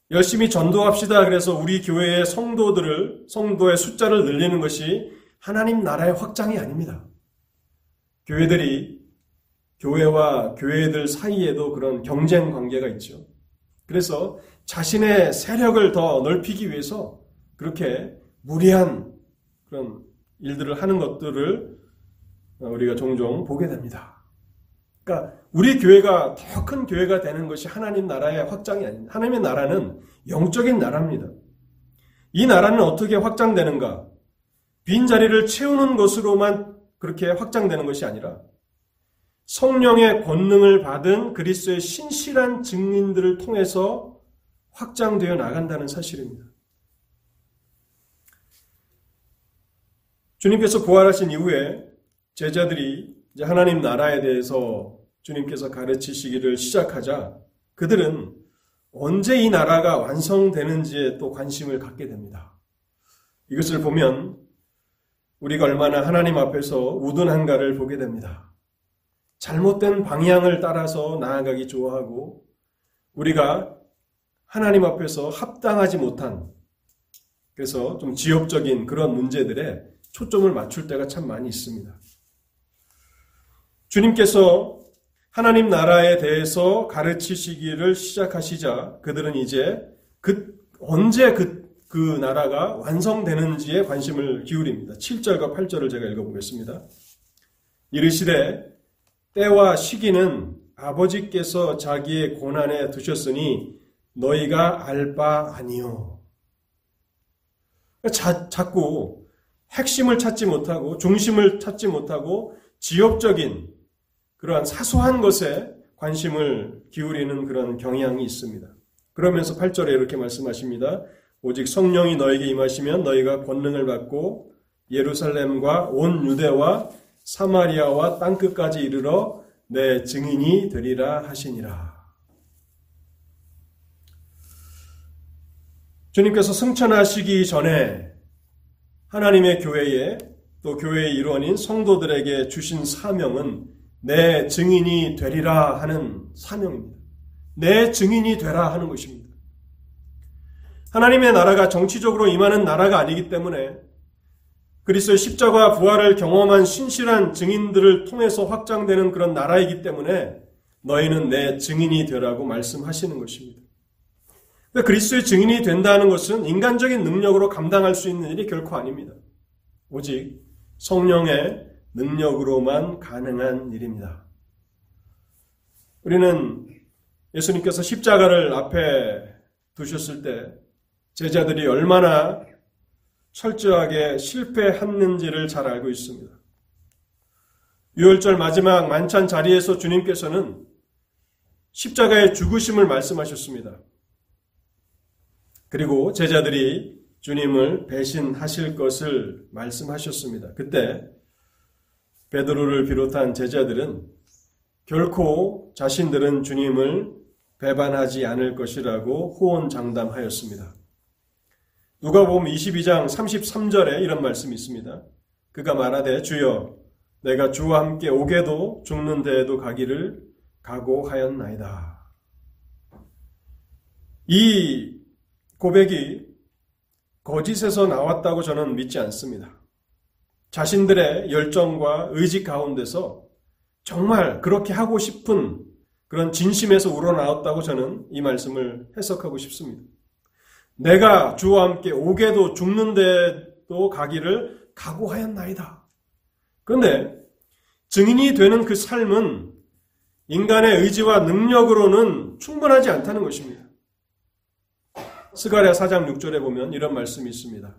열심히 0.10 0.50
전도합시다. 0.50 1.24
그래서 1.24 1.58
우리 1.58 1.82
교회의 1.82 2.26
성도들을, 2.26 3.28
성도의 3.30 3.78
숫자를 3.78 4.26
늘리는 4.26 4.60
것이 4.60 5.21
하나님 5.42 5.84
나라의 5.84 6.14
확장이 6.14 6.58
아닙니다. 6.60 7.04
교회들이 8.28 9.02
교회와 9.80 10.54
교회들 10.54 11.08
사이에도 11.08 11.74
그런 11.74 12.04
경쟁 12.04 12.52
관계가 12.52 12.88
있죠. 12.90 13.26
그래서 13.88 14.38
자신의 14.66 15.34
세력을 15.34 15.92
더 15.92 16.22
넓히기 16.22 16.70
위해서 16.70 17.20
그렇게 17.58 18.16
무리한 18.42 19.12
그런 19.68 20.04
일들을 20.40 20.80
하는 20.80 21.00
것들을 21.00 21.78
우리가 22.60 22.96
종종 22.96 23.44
보게 23.44 23.68
됩니다. 23.68 24.24
그러니까 25.04 25.34
우리 25.52 25.80
교회가 25.80 26.36
더 26.36 26.66
큰 26.66 26.86
교회가 26.86 27.22
되는 27.22 27.48
것이 27.48 27.68
하나님 27.68 28.06
나라의 28.06 28.46
확장이 28.46 28.86
아닙니다. 28.86 29.16
하나님의 29.16 29.40
나라는 29.42 30.00
영적인 30.28 30.78
나라입니다. 30.78 31.28
이 32.34 32.46
나라는 32.46 32.82
어떻게 32.82 33.16
확장되는가? 33.16 34.11
빈 34.84 35.08
자리를 35.08 35.46
채우는 35.46 35.96
것으로만 35.96 36.78
그렇게 36.98 37.30
확장되는 37.32 37.86
것이 37.86 38.06
아니라 38.06 38.42
성령의 39.46 40.24
권능을 40.24 40.82
받은 40.82 41.34
그리스도의 41.34 41.80
신실한 41.80 42.64
증인들을 42.64 43.38
통해서 43.38 44.22
확장되어 44.72 45.36
나간다는 45.36 45.88
사실입니다. 45.88 46.46
주님께서 50.38 50.84
부활하신 50.84 51.32
이후에 51.32 51.84
제자들이 52.34 53.16
이제 53.36 53.44
하나님 53.44 53.82
나라에 53.82 54.22
대해서 54.22 54.98
주님께서 55.24 55.70
가르치시기를 55.70 56.58
시작하자 56.58 57.38
그들은 57.76 58.36
언제 58.92 59.42
이 59.42 59.50
나라가 59.50 59.98
완성되는지에 59.98 61.18
또 61.18 61.32
관심을 61.32 61.80
갖게 61.80 62.08
됩니다. 62.08 62.58
이것을 63.50 63.82
보면 63.82 64.41
우리가 65.42 65.66
얼마나 65.66 66.06
하나님 66.06 66.38
앞에서 66.38 66.96
우둔한가를 66.96 67.76
보게 67.76 67.98
됩니다. 67.98 68.52
잘못된 69.40 70.04
방향을 70.04 70.60
따라서 70.60 71.18
나아가기 71.20 71.68
좋아하고 71.68 72.46
우리가 73.14 73.76
하나님 74.46 74.86
앞에서 74.86 75.30
합당하지 75.30 75.98
못한 75.98 76.48
그래서 77.56 77.98
좀 77.98 78.14
지역적인 78.14 78.86
그런 78.86 79.16
문제들에 79.16 79.84
초점을 80.12 80.52
맞출 80.52 80.88
때가 80.88 81.08
참 81.08 81.28
많이 81.28 81.50
있습니다. 81.50 81.92
주님께서 83.88 84.80
하나님 85.32 85.70
나라에 85.70 86.18
대해서 86.18 86.88
가르치시기를 86.88 87.96
시작하시자 87.96 89.00
그들은 89.02 89.36
이제 89.36 89.82
그 90.20 90.60
언제 90.80 91.34
그, 91.34 91.61
그 91.92 91.98
나라가 91.98 92.78
완성되는지에 92.78 93.84
관심을 93.84 94.46
기울입니다. 94.46 94.94
7절과 94.94 95.54
8절을 95.54 95.90
제가 95.92 96.06
읽어보겠습니다. 96.06 96.86
이르시되 97.92 98.64
때와 99.34 99.76
시기는 99.76 100.56
아버지께서 100.78 101.76
자기의 101.76 102.36
고난에 102.36 102.92
두셨으니 102.92 103.78
너희가 104.14 104.88
알 104.88 105.16
바 105.16 105.54
아니요. 105.54 106.22
자, 108.14 108.48
자꾸 108.48 109.28
핵심을 109.72 110.18
찾지 110.18 110.46
못하고 110.46 110.98
중심을 110.98 111.60
찾지 111.60 111.88
못하고 111.88 112.56
지역적인 112.80 113.68
그러한 114.38 114.64
사소한 114.64 115.20
것에 115.20 115.76
관심을 115.98 116.84
기울이는 116.92 117.46
그런 117.46 117.78
경향이 117.78 118.24
있습니다. 118.24 118.66
그러면서 119.12 119.58
8절에 119.58 119.90
이렇게 119.90 120.16
말씀하십니다. 120.16 121.04
오직 121.42 121.68
성령이 121.68 122.18
너에게 122.18 122.46
임하시면 122.48 123.04
너희가 123.04 123.44
권능을 123.46 123.86
받고 123.86 124.54
예루살렘과 124.92 125.90
온 125.90 126.26
유대와 126.28 126.90
사마리아와 127.24 128.20
땅끝까지 128.20 128.80
이르러 128.80 129.44
내 129.68 130.04
증인이 130.04 130.70
되리라 130.70 131.28
하시니라. 131.28 131.92
주님께서 136.12 136.52
승천하시기 136.52 137.46
전에 137.46 138.12
하나님의 139.08 139.60
교회에 139.60 140.18
또 140.62 140.78
교회의 140.78 141.16
일원인 141.16 141.56
성도들에게 141.58 142.50
주신 142.50 142.86
사명은 142.86 143.66
내 144.02 144.48
증인이 144.48 145.16
되리라 145.16 145.80
하는 145.82 146.28
사명입니다. 146.36 146.98
내 147.56 147.92
증인이 147.92 148.38
되라 148.38 148.74
하는 148.74 148.90
것입니다. 148.90 149.31
하나님의 150.92 151.32
나라가 151.34 151.70
정치적으로 151.70 152.28
임하는 152.28 152.64
나라가 152.64 153.00
아니기 153.00 153.30
때문에 153.30 153.78
그리스도의 154.84 155.18
십자가 155.18 155.74
부활을 155.80 156.16
경험한 156.16 156.66
신실한 156.66 157.34
증인들을 157.34 158.06
통해서 158.06 158.46
확장되는 158.46 159.12
그런 159.12 159.34
나라이기 159.34 159.82
때문에 159.82 160.42
너희는 160.82 161.30
내 161.30 161.58
증인이 161.58 162.06
되라고 162.08 162.44
말씀하시는 162.44 163.18
것입니다. 163.20 163.62
그리스도의 164.74 165.24
증인이 165.24 165.62
된다는 165.62 166.10
것은 166.10 166.46
인간적인 166.46 167.04
능력으로 167.04 167.50
감당할 167.50 167.96
수 167.96 168.10
있는 168.10 168.30
일이 168.30 168.46
결코 168.48 168.76
아닙니다. 168.76 169.14
오직 169.90 170.42
성령의 170.78 171.68
능력으로만 171.94 173.00
가능한 173.00 173.72
일입니다. 173.74 174.26
우리는 176.04 176.68
예수님께서 177.34 177.82
십자가를 177.82 178.54
앞에 178.54 179.36
두셨을 179.76 180.22
때 180.22 180.61
제자들이 181.14 181.68
얼마나 181.68 182.46
철저하게 183.32 184.18
실패했는지를 184.18 185.48
잘 185.48 185.68
알고 185.68 185.90
있습니다. 185.90 186.32
유월절 187.98 188.38
마지막 188.38 188.88
만찬 188.88 189.28
자리에서 189.28 189.78
주님께서는 189.78 190.66
십자가의 191.74 192.34
죽으심을 192.34 192.88
말씀하셨습니다. 192.88 193.80
그리고 195.70 196.12
제자들이 196.12 197.00
주님을 197.22 197.88
배신하실 197.88 198.76
것을 198.76 199.46
말씀하셨습니다. 199.52 200.54
그때 200.54 201.08
베드로를 202.30 202.86
비롯한 202.86 203.34
제자들은 203.34 204.08
결코 204.86 205.74
자신들은 205.76 206.44
주님을 206.44 207.14
배반하지 207.60 208.26
않을 208.26 208.56
것이라고 208.56 209.36
호언장담하였습니다. 209.36 210.81
누가 212.02 212.26
보면 212.26 212.52
22장 212.52 213.06
33절에 213.06 214.02
이런 214.02 214.24
말씀이 214.24 214.56
있습니다. 214.56 215.04
그가 215.52 215.76
말하되 215.76 216.24
주여 216.24 216.76
내가 217.22 217.52
주와 217.52 217.82
함께 217.82 218.10
오게도 218.10 218.82
죽는 218.88 219.22
데에도 219.22 219.58
가기를 219.58 220.24
각오하였나이다. 220.64 222.02
이 224.26 225.00
고백이 225.60 226.26
거짓에서 227.24 227.86
나왔다고 227.86 228.42
저는 228.42 228.76
믿지 228.76 228.98
않습니다. 228.98 229.62
자신들의 230.50 231.32
열정과 231.32 232.10
의지 232.14 232.44
가운데서 232.44 233.24
정말 233.84 234.42
그렇게 234.42 234.74
하고 234.74 234.98
싶은 234.98 235.66
그런 236.08 236.32
진심에서 236.32 236.92
우러나왔다고 236.92 237.62
저는 237.62 238.08
이 238.10 238.22
말씀을 238.22 238.88
해석하고 238.98 239.38
싶습니다. 239.38 239.84
내가 240.82 241.36
주와 241.36 241.64
함께 241.64 241.92
오게도 241.92 242.54
죽는데도 242.56 243.90
가기를 243.90 244.72
각오하였나이다. 244.74 245.88
그런데 246.64 247.22
증인이 247.90 248.34
되는 248.34 248.66
그 248.66 248.74
삶은 248.74 249.54
인간의 250.28 250.82
의지와 250.82 251.20
능력으로는 251.22 252.40
충분하지 252.40 252.90
않다는 252.90 253.24
것입니다. 253.24 253.64
스가랴 255.36 255.74
4장 255.74 256.08
6절에 256.14 256.40
보면 256.40 256.74
이런 256.74 256.94
말씀이 256.94 257.30
있습니다. 257.30 257.76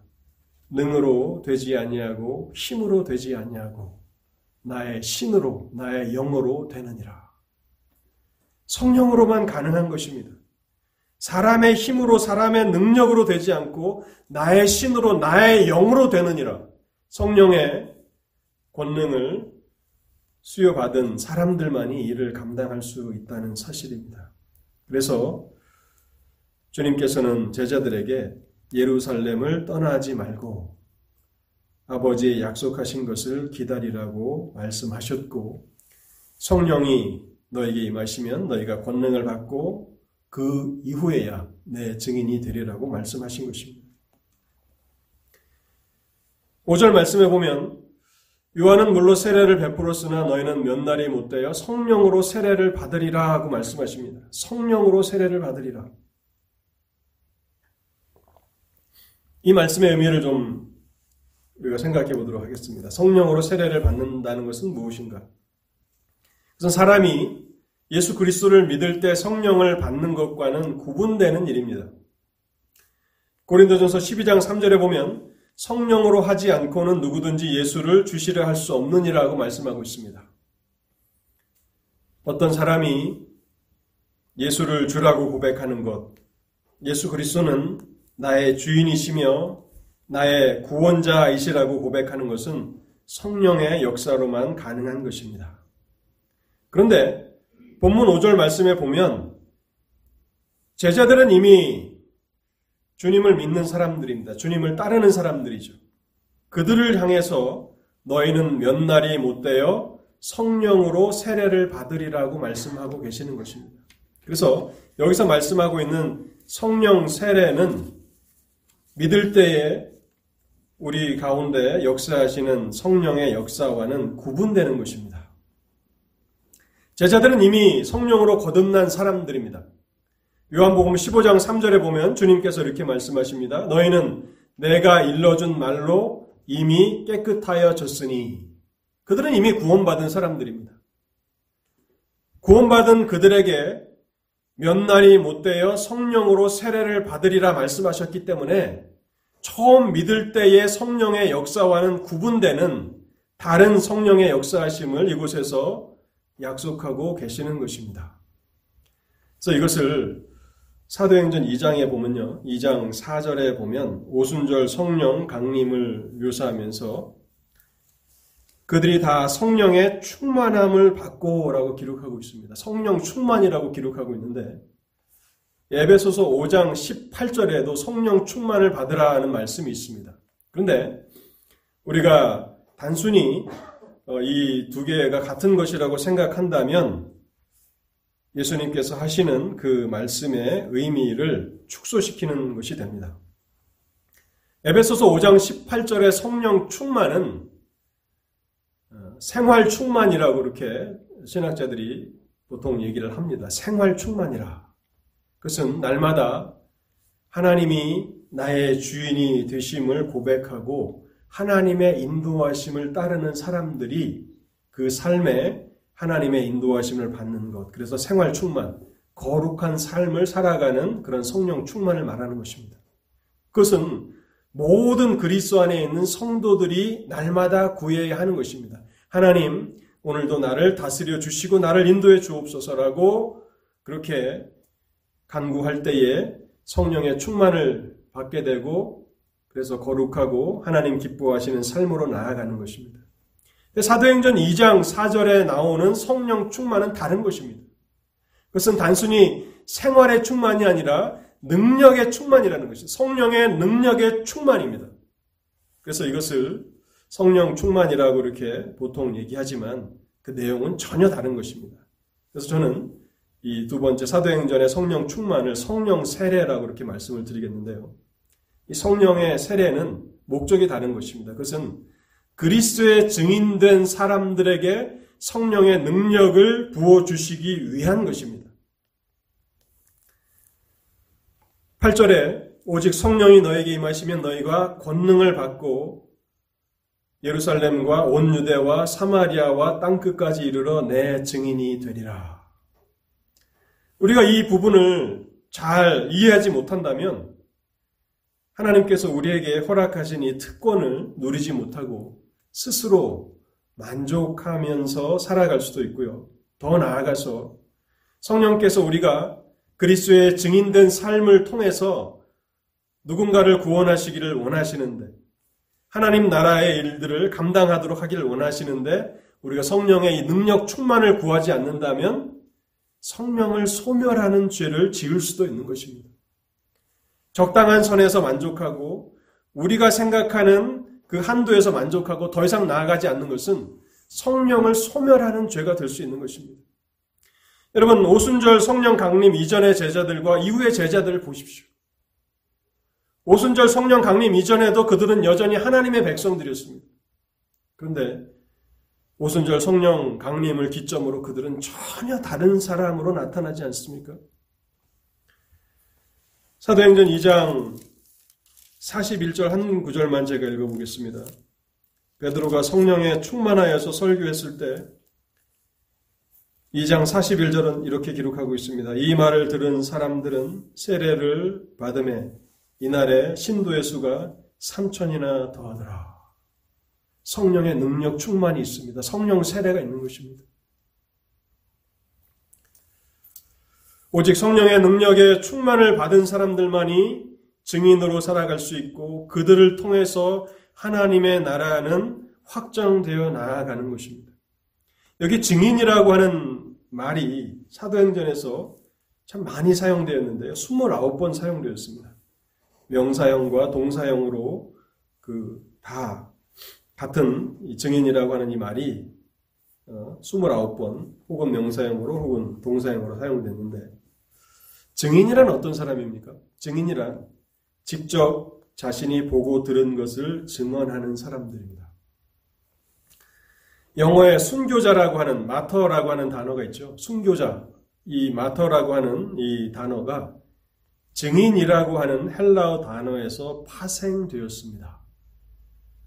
능으로 0.70 1.42
되지 1.44 1.76
아니하고 1.76 2.52
힘으로 2.54 3.04
되지 3.04 3.34
아니하고 3.34 4.00
나의 4.62 5.02
신으로 5.02 5.70
나의 5.74 6.12
영으로 6.12 6.68
되느니라. 6.68 7.30
성령으로만 8.66 9.46
가능한 9.46 9.88
것입니다. 9.88 10.30
사람의 11.22 11.74
힘으로 11.74 12.18
사람의 12.18 12.72
능력으로 12.72 13.24
되지 13.24 13.52
않고 13.52 14.04
나의 14.26 14.66
신으로 14.66 15.18
나의 15.18 15.66
영으로 15.66 16.10
되느니라. 16.10 16.66
성령의 17.10 17.94
권능을 18.72 19.52
수여받은 20.40 21.18
사람들만이 21.18 22.04
이를 22.06 22.32
감당할 22.32 22.82
수 22.82 23.14
있다는 23.14 23.54
사실입니다. 23.54 24.32
그래서 24.88 25.48
주님께서는 26.72 27.52
제자들에게 27.52 28.34
예루살렘을 28.74 29.64
떠나지 29.64 30.16
말고 30.16 30.76
아버지의 31.86 32.40
약속하신 32.40 33.06
것을 33.06 33.50
기다리라고 33.50 34.54
말씀하셨고 34.56 35.68
성령이 36.38 37.22
너에게 37.50 37.80
임하시면 37.84 38.48
너희가 38.48 38.82
권능을 38.82 39.22
받고 39.22 39.91
그 40.32 40.80
이후에야 40.82 41.46
내 41.64 41.98
증인이 41.98 42.40
되리라고 42.40 42.88
말씀하신 42.88 43.44
것입니다. 43.44 43.86
5절 46.66 46.92
말씀에 46.92 47.28
보면 47.28 47.82
요한은 48.56 48.94
물로 48.94 49.14
세례를 49.14 49.58
베풀었으나 49.58 50.24
너희는 50.24 50.64
몇 50.64 50.78
날이 50.78 51.10
못 51.10 51.28
되어 51.28 51.52
성령으로 51.52 52.22
세례를 52.22 52.72
받으리라 52.72 53.30
하고 53.30 53.50
말씀하십니다. 53.50 54.26
성령으로 54.30 55.02
세례를 55.02 55.40
받으리라. 55.40 55.92
이 59.42 59.52
말씀의 59.52 59.90
의미를 59.90 60.22
좀 60.22 60.72
우리가 61.56 61.76
생각해 61.76 62.14
보도록 62.14 62.42
하겠습니다. 62.42 62.88
성령으로 62.88 63.42
세례를 63.42 63.82
받는다는 63.82 64.46
것은 64.46 64.72
무엇인가? 64.72 65.28
그것은 66.56 66.70
사람이 66.70 67.41
예수 67.92 68.14
그리스도를 68.14 68.66
믿을 68.66 69.00
때 69.00 69.14
성령을 69.14 69.76
받는 69.78 70.14
것과는 70.14 70.78
구분되는 70.78 71.46
일입니다. 71.46 71.90
고린도전서 73.44 73.98
12장 73.98 74.40
3절에 74.40 74.80
보면 74.80 75.30
성령으로 75.56 76.22
하지 76.22 76.50
않고는 76.50 77.02
누구든지 77.02 77.58
예수를 77.58 78.06
주시려 78.06 78.46
할 78.46 78.56
수 78.56 78.74
없느니라고 78.74 79.36
말씀하고 79.36 79.82
있습니다. 79.82 80.22
어떤 82.24 82.52
사람이 82.52 83.20
예수를 84.38 84.88
주라고 84.88 85.30
고백하는 85.30 85.82
것, 85.82 86.14
예수 86.84 87.10
그리스도는 87.10 87.78
나의 88.16 88.56
주인이시며 88.56 89.62
나의 90.06 90.62
구원자이시라고 90.62 91.82
고백하는 91.82 92.28
것은 92.28 92.80
성령의 93.04 93.82
역사로만 93.82 94.56
가능한 94.56 95.02
것입니다. 95.02 95.62
그런데 96.70 97.31
본문 97.82 98.06
5절 98.06 98.36
말씀에 98.36 98.76
보면 98.76 99.34
제자들은 100.76 101.32
이미 101.32 101.96
주님을 102.94 103.34
믿는 103.34 103.64
사람들입니다. 103.64 104.36
주님을 104.36 104.76
따르는 104.76 105.10
사람들이죠. 105.10 105.72
그들을 106.48 107.00
향해서 107.00 107.72
너희는 108.04 108.60
몇 108.60 108.80
날이 108.84 109.18
못되어 109.18 109.98
성령으로 110.20 111.10
세례를 111.10 111.70
받으리라고 111.70 112.38
말씀하고 112.38 113.00
계시는 113.00 113.34
것입니다. 113.34 113.82
그래서 114.24 114.72
여기서 115.00 115.26
말씀하고 115.26 115.80
있는 115.80 116.30
성령 116.46 117.08
세례는 117.08 117.94
믿을 118.94 119.32
때에 119.32 119.88
우리 120.78 121.16
가운데 121.16 121.82
역사하시는 121.82 122.70
성령의 122.70 123.32
역사와는 123.32 124.18
구분되는 124.18 124.78
것입니다. 124.78 125.11
제자들은 127.02 127.42
이미 127.42 127.82
성령으로 127.82 128.38
거듭난 128.38 128.88
사람들입니다. 128.88 129.64
요한복음 130.54 130.92
15장 130.92 131.36
3절에 131.36 131.82
보면 131.82 132.14
주님께서 132.14 132.62
이렇게 132.62 132.84
말씀하십니다. 132.84 133.66
너희는 133.66 134.32
내가 134.54 135.02
일러준 135.02 135.58
말로 135.58 136.28
이미 136.46 137.04
깨끗하여졌으니 137.04 138.46
그들은 139.02 139.34
이미 139.34 139.50
구원받은 139.50 140.10
사람들입니다. 140.10 140.70
구원받은 142.38 143.08
그들에게 143.08 143.82
몇 144.54 144.76
날이 144.76 145.18
못되어 145.18 145.74
성령으로 145.74 146.48
세례를 146.48 147.02
받으리라 147.02 147.52
말씀하셨기 147.52 148.24
때문에 148.24 148.84
처음 149.40 149.92
믿을 149.92 150.30
때의 150.30 150.68
성령의 150.68 151.32
역사와는 151.32 152.04
구분되는 152.04 152.94
다른 153.38 153.80
성령의 153.80 154.30
역사하심을 154.30 155.10
이곳에서 155.10 155.91
약속하고 156.40 157.14
계시는 157.14 157.58
것입니다. 157.58 158.20
그래서 159.42 159.56
이것을 159.56 160.26
사도행전 160.88 161.44
2장에 161.44 161.88
보면요. 161.90 162.42
2장 162.44 162.90
4절에 162.90 163.56
보면 163.56 164.04
오순절 164.08 164.68
성령 164.68 165.26
강림을 165.26 166.12
묘사하면서 166.20 167.14
그들이 168.66 169.00
다 169.00 169.26
성령의 169.28 170.00
충만함을 170.00 170.94
받고 170.94 171.52
라고 171.52 171.74
기록하고 171.74 172.18
있습니다. 172.18 172.54
성령 172.54 172.98
충만이라고 172.98 173.72
기록하고 173.72 174.14
있는데 174.14 174.60
에베소서 175.70 176.28
5장 176.28 176.72
18절에도 176.72 177.76
성령 177.76 178.26
충만을 178.26 178.72
받으라는 178.72 179.32
말씀이 179.32 179.70
있습니다. 179.70 180.14
그런데 180.50 181.02
우리가 181.84 182.54
단순히 182.76 183.46
어, 183.46 183.71
이 184.06 184.70
두 184.70 184.84
개가 184.84 185.20
같은 185.20 185.56
것이라고 185.56 185.96
생각한다면 185.96 187.12
예수님께서 188.34 188.96
하시는 188.96 189.56
그 189.56 189.86
말씀의 189.90 190.68
의미를 190.70 191.60
축소시키는 191.68 192.54
것이 192.54 192.76
됩니다. 192.76 193.18
에베소서 194.64 195.10
5장 195.10 195.36
18절의 195.36 196.12
성령 196.12 196.68
충만은 196.68 197.48
어, 198.90 199.18
생활 199.20 199.68
충만이라고 199.68 200.42
그렇게 200.42 200.92
신학자들이 201.26 202.12
보통 202.48 202.82
얘기를 202.82 203.16
합니다. 203.16 203.48
생활 203.50 203.96
충만이라. 203.96 204.72
그것은 205.38 205.80
날마다 205.80 206.54
하나님이 207.30 208.08
나의 208.30 208.80
주인이 208.80 209.46
되심을 209.46 210.08
고백하고 210.08 211.08
하나님의 211.32 212.02
인도하심을 212.02 212.92
따르는 212.92 213.34
사람들이 213.34 214.26
그 214.70 214.90
삶에 214.90 215.66
하나님의 215.94 216.46
인도하심을 216.46 217.12
받는 217.12 217.52
것. 217.52 217.72
그래서 217.72 217.96
생활 217.96 218.34
충만, 218.34 218.78
거룩한 219.14 219.78
삶을 219.78 220.26
살아가는 220.26 221.02
그런 221.02 221.22
성령 221.22 221.64
충만을 221.64 222.04
말하는 222.04 222.36
것입니다. 222.36 222.76
그것은 223.50 224.12
모든 224.50 225.16
그리스도 225.16 225.62
안에 225.62 225.82
있는 225.82 226.04
성도들이 226.04 227.06
날마다 227.08 227.74
구해야 227.74 228.18
하는 228.18 228.36
것입니다. 228.36 228.82
하나님, 229.08 229.76
오늘도 230.02 230.38
나를 230.38 230.74
다스려 230.74 231.18
주시고 231.18 231.60
나를 231.60 231.86
인도해 231.86 232.20
주옵소서라고 232.20 233.42
그렇게 233.82 234.44
간구할 235.28 235.82
때에 235.82 236.34
성령의 236.64 237.18
충만을 237.18 237.96
받게 238.12 238.42
되고 238.42 239.02
그래서 239.52 239.78
거룩하고 239.78 240.62
하나님 240.64 240.98
기뻐하시는 240.98 241.62
삶으로 241.62 242.06
나아가는 242.06 242.56
것입니다. 242.58 242.98
사도행전 243.80 244.34
2장 244.34 244.80
4절에 244.80 245.44
나오는 245.46 245.94
성령 245.94 246.50
충만은 246.50 246.92
다른 246.92 247.22
것입니다. 247.22 247.60
그것은 248.48 248.76
단순히 248.76 249.48
생활의 249.66 250.22
충만이 250.22 250.64
아니라 250.64 251.20
능력의 251.42 252.10
충만이라는 252.10 252.68
것이 252.68 252.86
성령의 252.86 253.56
능력의 253.56 254.24
충만입니다. 254.24 254.88
그래서 255.80 256.06
이것을 256.06 256.66
성령 257.08 257.56
충만이라고 257.56 258.20
이렇게 258.20 258.74
보통 258.76 259.16
얘기하지만 259.16 259.90
그 260.22 260.30
내용은 260.30 260.78
전혀 260.78 261.10
다른 261.10 261.34
것입니다. 261.34 261.76
그래서 262.32 262.48
저는 262.48 262.92
이 263.42 263.66
두 263.66 263.80
번째 263.80 264.06
사도행전의 264.06 264.68
성령 264.68 265.08
충만을 265.08 265.56
성령 265.56 266.04
세례라고 266.04 266.64
이렇게 266.64 266.84
말씀을 266.84 267.24
드리겠는데요. 267.24 267.92
이 268.72 268.74
성령의 268.74 269.38
세례는 269.38 270.02
목적이 270.24 270.66
다른 270.66 270.94
것입니다. 270.94 271.32
그것은 271.32 271.84
그리스도의 272.36 273.10
증인된 273.10 273.84
사람들에게 273.84 274.98
성령의 275.18 275.82
능력을 275.82 276.70
부어 276.70 277.04
주시기 277.04 277.74
위한 277.74 278.06
것입니다. 278.06 278.50
8절에 281.80 282.50
오직 282.64 282.94
성령이 282.94 283.42
너에게 283.42 283.74
임하시면 283.74 284.22
너희가 284.22 284.78
권능을 284.78 285.34
받고 285.34 286.08
예루살렘과 287.24 288.04
온 288.04 288.34
유대와 288.34 288.86
사마리아와 288.86 289.80
땅 289.80 290.00
끝까지 290.00 290.44
이르러 290.44 290.80
내 290.80 291.22
증인이 291.22 291.80
되리라. 291.80 292.42
우리가 293.98 294.22
이 294.22 294.48
부분을 294.48 295.26
잘 295.50 296.08
이해하지 296.10 296.50
못한다면 296.50 297.31
하나님께서 298.54 299.10
우리에게 299.10 299.58
허락하신 299.60 300.22
이 300.22 300.38
특권을 300.38 301.14
누리지 301.16 301.52
못하고 301.52 302.22
스스로 302.52 303.34
만족하면서 303.74 305.18
살아갈 305.18 305.60
수도 305.60 305.82
있고요. 305.84 306.28
더 306.58 306.78
나아가서 306.78 307.56
성령께서 308.20 308.84
우리가 308.84 309.40
그리스도의 309.76 310.36
증인된 310.36 310.90
삶을 310.90 311.44
통해서 311.44 312.20
누군가를 313.04 313.58
구원하시기를 313.58 314.34
원하시는데 314.34 315.08
하나님 315.88 316.28
나라의 316.28 316.78
일들을 316.78 317.30
감당하도록 317.30 318.00
하기를 318.00 318.22
원하시는데 318.24 319.20
우리가 319.42 319.62
성령의 319.62 320.18
이 320.18 320.22
능력 320.22 320.66
충만을 320.68 321.18
구하지 321.18 321.50
않는다면 321.50 322.40
성령을 323.00 323.66
소멸하는 323.66 324.48
죄를 324.48 324.92
지을 324.92 325.18
수도 325.18 325.44
있는 325.44 325.66
것입니다. 325.66 326.08
적당한 327.32 327.82
선에서 327.82 328.20
만족하고 328.20 329.16
우리가 329.54 329.90
생각하는 329.90 330.86
그 331.06 331.18
한도에서 331.18 331.72
만족하고 331.72 332.30
더 332.30 332.44
이상 332.44 332.66
나아가지 332.66 333.08
않는 333.08 333.28
것은 333.28 333.78
성령을 334.08 334.74
소멸하는 334.74 335.48
죄가 335.48 335.76
될 335.76 335.88
수 335.88 336.02
있는 336.02 336.20
것입니다. 336.20 336.60
여러분, 337.74 338.04
오순절 338.04 338.60
성령 338.60 338.96
강림 338.96 339.34
이전의 339.34 339.74
제자들과 339.76 340.38
이후의 340.38 340.74
제자들을 340.74 341.20
보십시오. 341.20 341.66
오순절 343.24 343.68
성령 343.68 344.02
강림 344.02 344.34
이전에도 344.34 344.84
그들은 344.84 345.24
여전히 345.24 345.56
하나님의 345.56 346.04
백성들이었습니다. 346.04 346.86
그런데 347.76 348.26
오순절 349.18 349.60
성령 349.60 350.18
강림을 350.18 350.70
기점으로 350.70 351.22
그들은 351.22 351.60
전혀 351.60 352.20
다른 352.20 352.58
사람으로 352.58 353.12
나타나지 353.12 353.62
않습니까? 353.64 354.16
사도행전 356.62 357.06
2장 357.06 357.76
41절 358.78 359.48
한 359.48 359.82
구절만 359.82 360.26
제가 360.26 360.46
읽어보겠습니다. 360.46 361.24
베드로가 362.20 362.62
성령에 362.62 363.20
충만하여서 363.20 363.90
설교했을 363.90 364.58
때 364.58 364.86
2장 366.72 367.02
41절은 367.02 367.84
이렇게 367.84 368.12
기록하고 368.12 368.54
있습니다. 368.54 368.94
이 368.94 369.12
말을 369.16 369.48
들은 369.48 369.82
사람들은 369.82 370.70
세례를 370.76 371.64
받음에 371.80 372.30
이날에 372.78 373.34
신도의 373.34 373.82
수가 373.82 374.32
3천이나 374.60 375.52
더하더라. 375.52 376.14
성령의 377.24 377.74
능력 377.74 378.20
충만이 378.20 378.60
있습니다. 378.60 379.02
성령 379.02 379.42
세례가 379.42 379.80
있는 379.80 380.00
것입니다. 380.00 380.44
오직 384.12 384.36
성령의 384.36 384.80
능력에 384.80 385.40
충만을 385.40 385.96
받은 385.96 386.26
사람들만이 386.26 387.24
증인으로 387.64 388.20
살아갈 388.20 388.58
수 388.58 388.78
있고 388.78 389.26
그들을 389.28 389.76
통해서 389.76 390.46
하나님의 390.74 391.42
나라는 391.42 392.28
확장되어 392.44 393.30
나아가는 393.30 393.90
것입니다. 393.90 394.32
여기 395.20 395.40
증인이라고 395.40 396.12
하는 396.12 396.76
말이 396.90 397.54
사도행전에서 397.70 398.76
참 399.26 399.44
많이 399.44 399.74
사용되었는데요. 399.74 400.52
29번 400.52 401.32
사용되었습니다. 401.32 402.14
명사형과 402.88 403.70
동사형으로 403.70 404.74
그 405.20 405.72
다 405.82 406.32
같은 406.96 407.76
증인이라고 407.76 408.34
하는 408.34 408.50
이 408.50 408.56
말이 408.56 409.12
29번 409.88 410.80
어, 410.82 411.14
혹은 411.28 411.50
명사형으로 411.50 412.14
혹은 412.14 412.60
동사형으로 412.60 413.18
사용됐는데 413.18 414.01
증인이란 415.02 415.48
어떤 415.48 415.74
사람입니까? 415.74 416.32
증인이란 416.60 417.26
직접 417.82 418.60
자신이 418.76 419.26
보고 419.26 419.64
들은 419.64 419.96
것을 419.96 420.46
증언하는 420.46 421.16
사람들입니다. 421.16 421.90
영어에 423.96 424.38
순교자라고 424.38 425.18
하는 425.18 425.48
마터라고 425.48 426.12
하는 426.12 426.28
단어가 426.28 426.62
있죠. 426.66 426.96
순교자. 426.96 427.66
이 428.04 428.30
마터라고 428.30 428.94
하는 428.94 429.34
이 429.38 429.72
단어가 429.72 430.36
증인이라고 431.14 431.98
하는 431.98 432.32
헬라어 432.32 432.82
단어에서 432.82 433.64
파생되었습니다. 433.64 435.00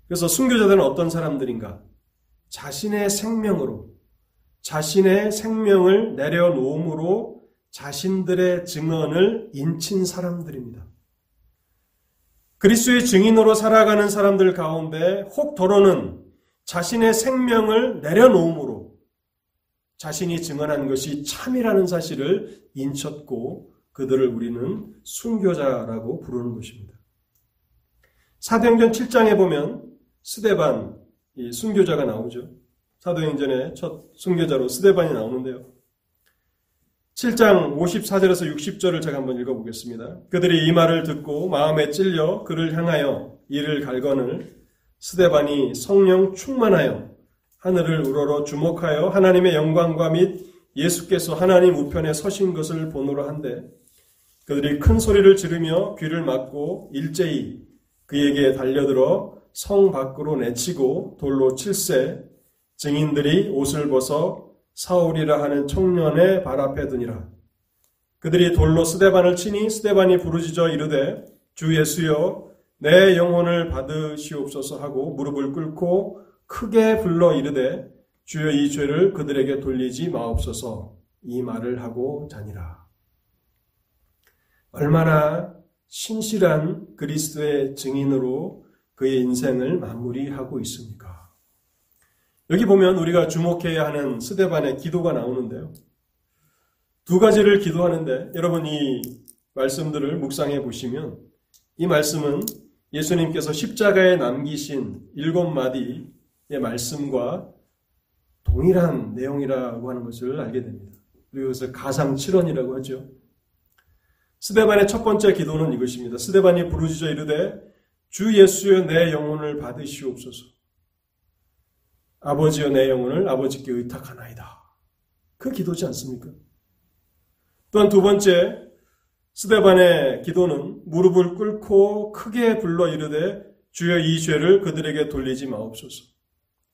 그래서 0.08 0.30
순교자들은 0.30 0.82
어떤 0.82 1.10
사람들인가? 1.10 1.84
자신의 2.48 3.10
생명으로, 3.10 3.90
자신의 4.62 5.34
생명을 5.34 6.16
내려놓음으로 6.16 7.35
자신들의 7.76 8.66
증언을 8.66 9.50
인친 9.52 10.06
사람들입니다. 10.06 10.88
그리스도의 12.58 13.06
증인으로 13.06 13.54
살아가는 13.54 14.08
사람들 14.10 14.54
가운데 14.54 15.24
혹 15.36 15.56
더러는 15.56 16.24
자신의 16.64 17.14
생명을 17.14 18.00
내려놓음으로 18.00 18.96
자신이 19.98 20.42
증언한 20.42 20.88
것이 20.88 21.26
참이라는 21.26 21.86
사실을 21.86 22.66
인쳤고 22.76 23.74
그들을 23.92 24.26
우리는 24.26 24.94
순교자라고 25.04 26.22
부르는 26.22 26.56
것입니다. 26.56 26.98
사도행전 28.40 28.92
7장에 28.92 29.36
보면 29.36 29.84
스데반 30.24 30.98
이 31.36 31.52
순교자가 31.52 32.06
나오죠. 32.06 32.52
사도행전의 33.00 33.76
첫 33.76 34.12
순교자로 34.14 34.70
스데반이 34.70 35.12
나오는데요. 35.12 35.75
7장 37.16 37.78
54절에서 37.78 38.54
60절을 38.54 39.02
제가 39.02 39.20
한번 39.20 39.40
읽어보겠습니다. 39.40 40.20
그들이 40.30 40.68
이 40.68 40.74
말을 40.74 41.04
듣고 41.04 41.48
마음에 41.48 41.90
찔려 41.90 42.44
그를 42.44 42.76
향하여 42.76 43.38
이를 43.48 43.80
갈거늘 43.86 44.54
스데반이 45.00 45.76
성령 45.76 46.34
충만하여 46.34 47.10
하늘을 47.60 48.06
우러러 48.06 48.44
주목하여 48.44 49.08
하나님의 49.08 49.56
영광과 49.56 50.10
및 50.10 50.46
예수께서 50.76 51.36
하나님 51.36 51.76
우편에 51.76 52.12
서신 52.12 52.54
것을 52.54 52.90
본으로 52.90 53.30
한데 53.30 53.64
그들이 54.46 54.80
큰 54.80 55.00
소리를 55.00 55.38
지르며 55.38 55.96
귀를 55.96 56.22
막고 56.22 56.92
일제히 56.94 57.62
그에게 58.08 58.52
달려들어 58.52 59.38
성 59.54 59.92
밖으로 59.92 60.36
내치고 60.36 61.16
돌로 61.18 61.56
칠세 61.56 62.26
증인들이 62.76 63.52
옷을 63.54 63.88
벗어 63.88 64.45
사울이라 64.76 65.42
하는 65.42 65.68
청년의 65.68 66.44
발 66.44 66.60
앞에 66.60 66.88
두니라. 66.88 67.28
그들이 68.20 68.54
돌로 68.54 68.84
스데반을 68.86 69.36
치니 69.36 69.70
스데반이 69.70 70.20
부르짖어 70.20 70.70
이르되 70.70 71.26
주 71.54 71.78
예수여 71.78 72.52
내 72.78 73.16
영혼을 73.18 73.70
받으시옵소서 73.70 74.80
하고 74.80 75.14
무릎을 75.16 75.54
꿇고 75.54 76.22
크게 76.46 77.02
불러 77.02 77.34
이르되 77.34 77.90
주여 78.26 78.52
이 78.52 78.70
죄를 78.70 79.14
그들에게 79.14 79.60
돌리지 79.60 80.10
마옵소서 80.10 80.98
이 81.24 81.42
말을 81.42 81.82
하고 81.82 82.28
자니라. 82.30 82.86
얼마나 84.72 85.56
신실한 85.88 86.96
그리스도의 86.98 87.76
증인으로 87.76 88.66
그의 88.96 89.22
인생을 89.22 89.80
마무리하고 89.80 90.60
있습니까? 90.62 91.05
여기 92.52 92.66
보면 92.66 92.98
우리가 92.98 93.28
주목해야 93.28 93.88
하는 93.88 94.20
스데반의 94.20 94.78
기도가 94.78 95.14
나오는데요. 95.14 95.74
두 97.04 97.20
가지를 97.20 97.60
기도하는데 97.60 98.34
여러분 98.36 98.68
이 98.68 99.02
말씀들을 99.56 100.18
묵상해 100.18 100.62
보시면 100.62 101.18
이 101.78 101.88
말씀은 101.88 102.42
예수님께서 102.94 103.52
십자가에 103.52 104.18
남기신 104.18 105.10
일곱 105.16 105.50
마디의 105.50 106.60
말씀과 106.62 107.52
동일한 108.44 109.16
내용이라고 109.16 109.90
하는 109.90 110.04
것을 110.04 110.40
알게 110.40 110.62
됩니다. 110.62 111.00
그리고 111.32 111.48
이것을 111.48 111.72
가상칠언이라고 111.72 112.76
하죠. 112.78 113.10
스데반의 114.40 114.88
첫 114.88 115.04
번째 115.04 115.34
기도는 115.34 115.74
이것입니다. 115.74 116.20
스데반이 116.20 116.70
부르짖어 116.70 117.10
이르되 117.10 117.60
주 118.10 118.40
예수여 118.40 118.86
내 118.86 119.12
영혼을 119.12 119.58
받으시옵소서. 119.58 120.56
아버지여 122.26 122.70
내 122.70 122.90
영혼을 122.90 123.30
아버지께 123.30 123.72
의탁하나이다. 123.72 124.60
그 125.38 125.52
기도지 125.52 125.86
않습니까? 125.86 126.32
또한 127.70 127.88
두 127.88 128.02
번째 128.02 128.64
스데반의 129.34 130.24
기도는 130.24 130.82
무릎을 130.86 131.36
꿇고 131.36 132.14
크게 132.14 132.58
불러 132.58 132.88
이르되 132.88 133.44
주여 133.72 134.00
이 134.00 134.20
죄를 134.20 134.62
그들에게 134.62 135.10
돌리지 135.10 135.46
마옵소서. 135.46 136.06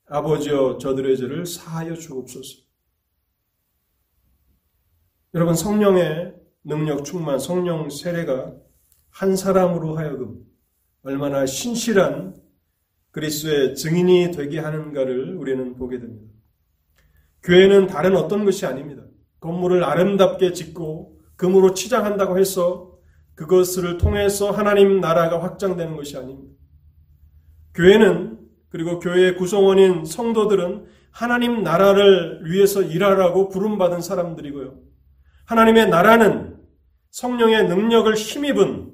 아버지여 0.06 0.78
저들의 0.78 1.18
죄를 1.18 1.44
사하여 1.44 1.96
주옵소서. 1.96 2.62
여러분 5.34 5.54
성령의 5.54 6.34
능력 6.64 7.04
충만 7.04 7.38
성령 7.38 7.90
세례가 7.90 8.54
한 9.10 9.36
사람으로 9.36 9.98
하여금 9.98 10.46
얼마나 11.02 11.44
신실한 11.44 12.41
그리스도의 13.12 13.74
증인이 13.76 14.32
되게 14.32 14.58
하는가를 14.58 15.36
우리는 15.36 15.76
보게 15.76 15.98
됩니다. 16.00 16.32
교회는 17.42 17.86
다른 17.86 18.16
어떤 18.16 18.44
것이 18.44 18.66
아닙니다. 18.66 19.02
건물을 19.40 19.84
아름답게 19.84 20.52
짓고 20.52 21.18
금으로 21.36 21.74
치장한다고 21.74 22.38
해서 22.38 22.92
그것을 23.34 23.98
통해서 23.98 24.50
하나님 24.50 25.00
나라가 25.00 25.42
확장되는 25.42 25.96
것이 25.96 26.16
아닙니다. 26.16 26.54
교회는 27.74 28.38
그리고 28.68 28.98
교회의 28.98 29.36
구성원인 29.36 30.04
성도들은 30.04 30.86
하나님 31.10 31.62
나라를 31.62 32.50
위해서 32.50 32.82
일하라고 32.82 33.48
부름받은 33.48 34.00
사람들이고요. 34.00 34.78
하나님의 35.44 35.88
나라는 35.88 36.56
성령의 37.10 37.68
능력을 37.68 38.14
힘입은 38.14 38.92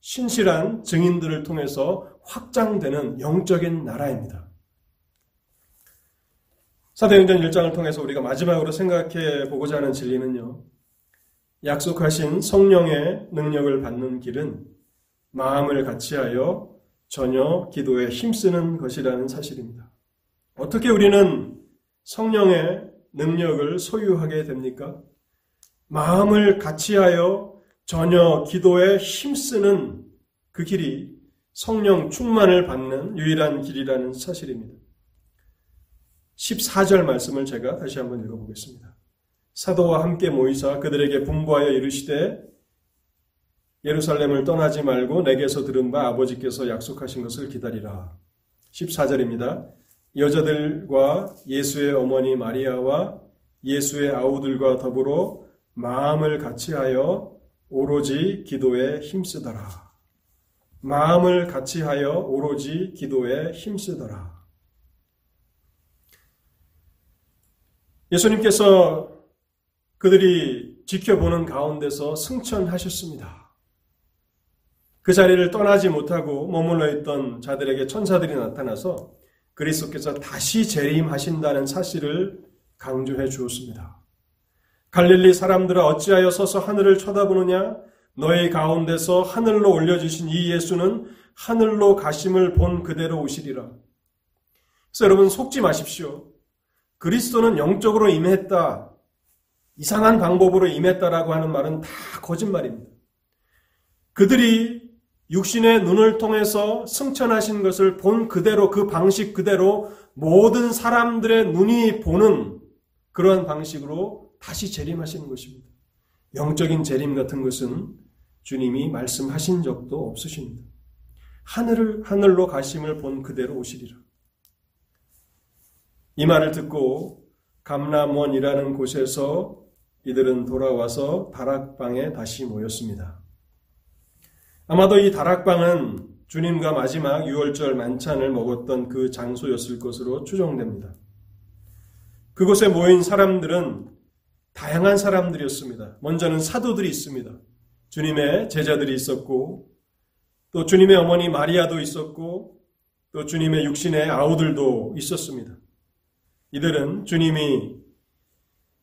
신실한 0.00 0.84
증인들을 0.84 1.42
통해서 1.42 2.09
확장되는 2.22 3.20
영적인 3.20 3.84
나라입니다. 3.84 4.48
사도행전 6.94 7.38
1장을 7.38 7.72
통해서 7.72 8.02
우리가 8.02 8.20
마지막으로 8.20 8.72
생각해 8.72 9.48
보고자 9.48 9.76
하는 9.76 9.92
진리는요. 9.92 10.62
약속하신 11.64 12.40
성령의 12.40 13.28
능력을 13.32 13.80
받는 13.80 14.20
길은 14.20 14.66
마음을 15.30 15.84
같이하여 15.84 16.70
전혀 17.08 17.70
기도에 17.70 18.08
힘쓰는 18.08 18.76
것이라는 18.76 19.28
사실입니다. 19.28 19.90
어떻게 20.56 20.88
우리는 20.90 21.58
성령의 22.04 22.90
능력을 23.12 23.78
소유하게 23.78 24.44
됩니까? 24.44 25.00
마음을 25.88 26.58
같이하여 26.58 27.60
전혀 27.84 28.44
기도에 28.44 28.98
힘쓰는 28.98 30.04
그 30.52 30.64
길이 30.64 31.19
성령 31.60 32.08
충만을 32.08 32.66
받는 32.66 33.18
유일한 33.18 33.60
길이라는 33.60 34.14
사실입니다. 34.14 34.82
14절 36.36 37.02
말씀을 37.02 37.44
제가 37.44 37.76
다시 37.76 37.98
한번 37.98 38.24
읽어보겠습니다. 38.24 38.96
사도와 39.52 40.02
함께 40.02 40.30
모이사 40.30 40.78
그들에게 40.78 41.22
분부하여 41.22 41.68
이르시되 41.68 42.40
예루살렘을 43.84 44.44
떠나지 44.44 44.82
말고 44.82 45.20
내게서 45.20 45.66
들은 45.66 45.90
바 45.90 46.06
아버지께서 46.06 46.66
약속하신 46.66 47.24
것을 47.24 47.50
기다리라. 47.50 48.16
14절입니다. 48.72 49.70
여자들과 50.16 51.34
예수의 51.46 51.92
어머니 51.92 52.36
마리아와 52.36 53.20
예수의 53.64 54.12
아우들과 54.12 54.78
더불어 54.78 55.44
마음을 55.74 56.38
같이하여 56.38 57.36
오로지 57.68 58.44
기도에 58.46 59.00
힘쓰더라. 59.00 59.89
마음을 60.80 61.46
같이하여 61.46 62.12
오로지 62.12 62.92
기도에 62.96 63.52
힘쓰더라. 63.52 64.40
예수님께서 68.12 69.20
그들이 69.98 70.82
지켜보는 70.86 71.44
가운데서 71.46 72.16
승천하셨습니다. 72.16 73.52
그 75.02 75.12
자리를 75.12 75.50
떠나지 75.50 75.88
못하고 75.88 76.46
머물러 76.48 76.90
있던 76.98 77.40
자들에게 77.40 77.86
천사들이 77.86 78.34
나타나서 78.34 79.12
그리스도께서 79.54 80.14
다시 80.14 80.66
재림하신다는 80.66 81.66
사실을 81.66 82.42
강조해 82.78 83.28
주었습니다. 83.28 84.00
갈릴리 84.90 85.34
사람들아 85.34 85.86
어찌하여 85.86 86.30
서서 86.30 86.58
하늘을 86.58 86.98
쳐다보느냐? 86.98 87.76
너희 88.14 88.50
가운데서 88.50 89.22
하늘로 89.22 89.72
올려주신 89.72 90.28
이 90.28 90.50
예수는 90.50 91.10
하늘로 91.34 91.96
가심을 91.96 92.52
본 92.52 92.82
그대로 92.82 93.20
오시리라. 93.20 93.62
그래서 93.62 95.04
여러분 95.04 95.28
속지 95.28 95.60
마십시오. 95.60 96.26
그리스도는 96.98 97.56
영적으로 97.56 98.08
임했다. 98.08 98.90
이상한 99.76 100.18
방법으로 100.18 100.66
임했다라고 100.66 101.32
하는 101.32 101.50
말은 101.50 101.80
다 101.80 101.88
거짓말입니다. 102.20 102.90
그들이 104.12 104.90
육신의 105.30 105.84
눈을 105.84 106.18
통해서 106.18 106.84
승천하신 106.86 107.62
것을 107.62 107.96
본 107.96 108.28
그대로 108.28 108.68
그 108.68 108.86
방식 108.86 109.32
그대로 109.32 109.92
모든 110.12 110.72
사람들의 110.72 111.52
눈이 111.52 112.00
보는 112.00 112.60
그러한 113.12 113.46
방식으로 113.46 114.32
다시 114.40 114.70
재림하시는 114.72 115.28
것입니다. 115.28 115.66
영적인 116.34 116.82
재림 116.84 117.14
같은 117.14 117.42
것은 117.42 117.94
주님이 118.42 118.90
말씀하신 118.90 119.62
적도 119.62 120.08
없으십니다. 120.08 120.62
하늘을 121.44 122.02
하늘로 122.04 122.46
가심을 122.46 122.98
본 122.98 123.22
그대로 123.22 123.56
오시리라. 123.56 123.96
이 126.16 126.26
말을 126.26 126.50
듣고 126.52 127.24
감람원이라는 127.64 128.74
곳에서 128.74 129.64
이들은 130.04 130.46
돌아와서 130.46 131.30
다락방에 131.34 132.12
다시 132.12 132.44
모였습니다. 132.44 133.20
아마도 134.66 134.98
이 134.98 135.10
다락방은 135.10 136.08
주님과 136.28 136.72
마지막 136.72 137.24
6월절 137.24 137.72
만찬을 137.72 138.30
먹었던 138.30 138.88
그 138.88 139.10
장소였을 139.10 139.78
것으로 139.78 140.24
추정됩니다. 140.24 140.94
그곳에 142.34 142.68
모인 142.68 143.02
사람들은 143.02 143.90
다양한 144.52 144.96
사람들이었습니다. 144.96 145.98
먼저는 146.00 146.38
사도들이 146.38 146.88
있습니다. 146.88 147.38
주님의 147.90 148.48
제자들이 148.48 148.94
있었고, 148.94 149.68
또 150.52 150.66
주님의 150.66 150.96
어머니 150.96 151.28
마리아도 151.28 151.78
있었고, 151.80 152.58
또 153.12 153.26
주님의 153.26 153.64
육신의 153.66 154.08
아우들도 154.08 154.94
있었습니다. 154.96 155.56
이들은 156.52 157.04
주님이 157.04 157.76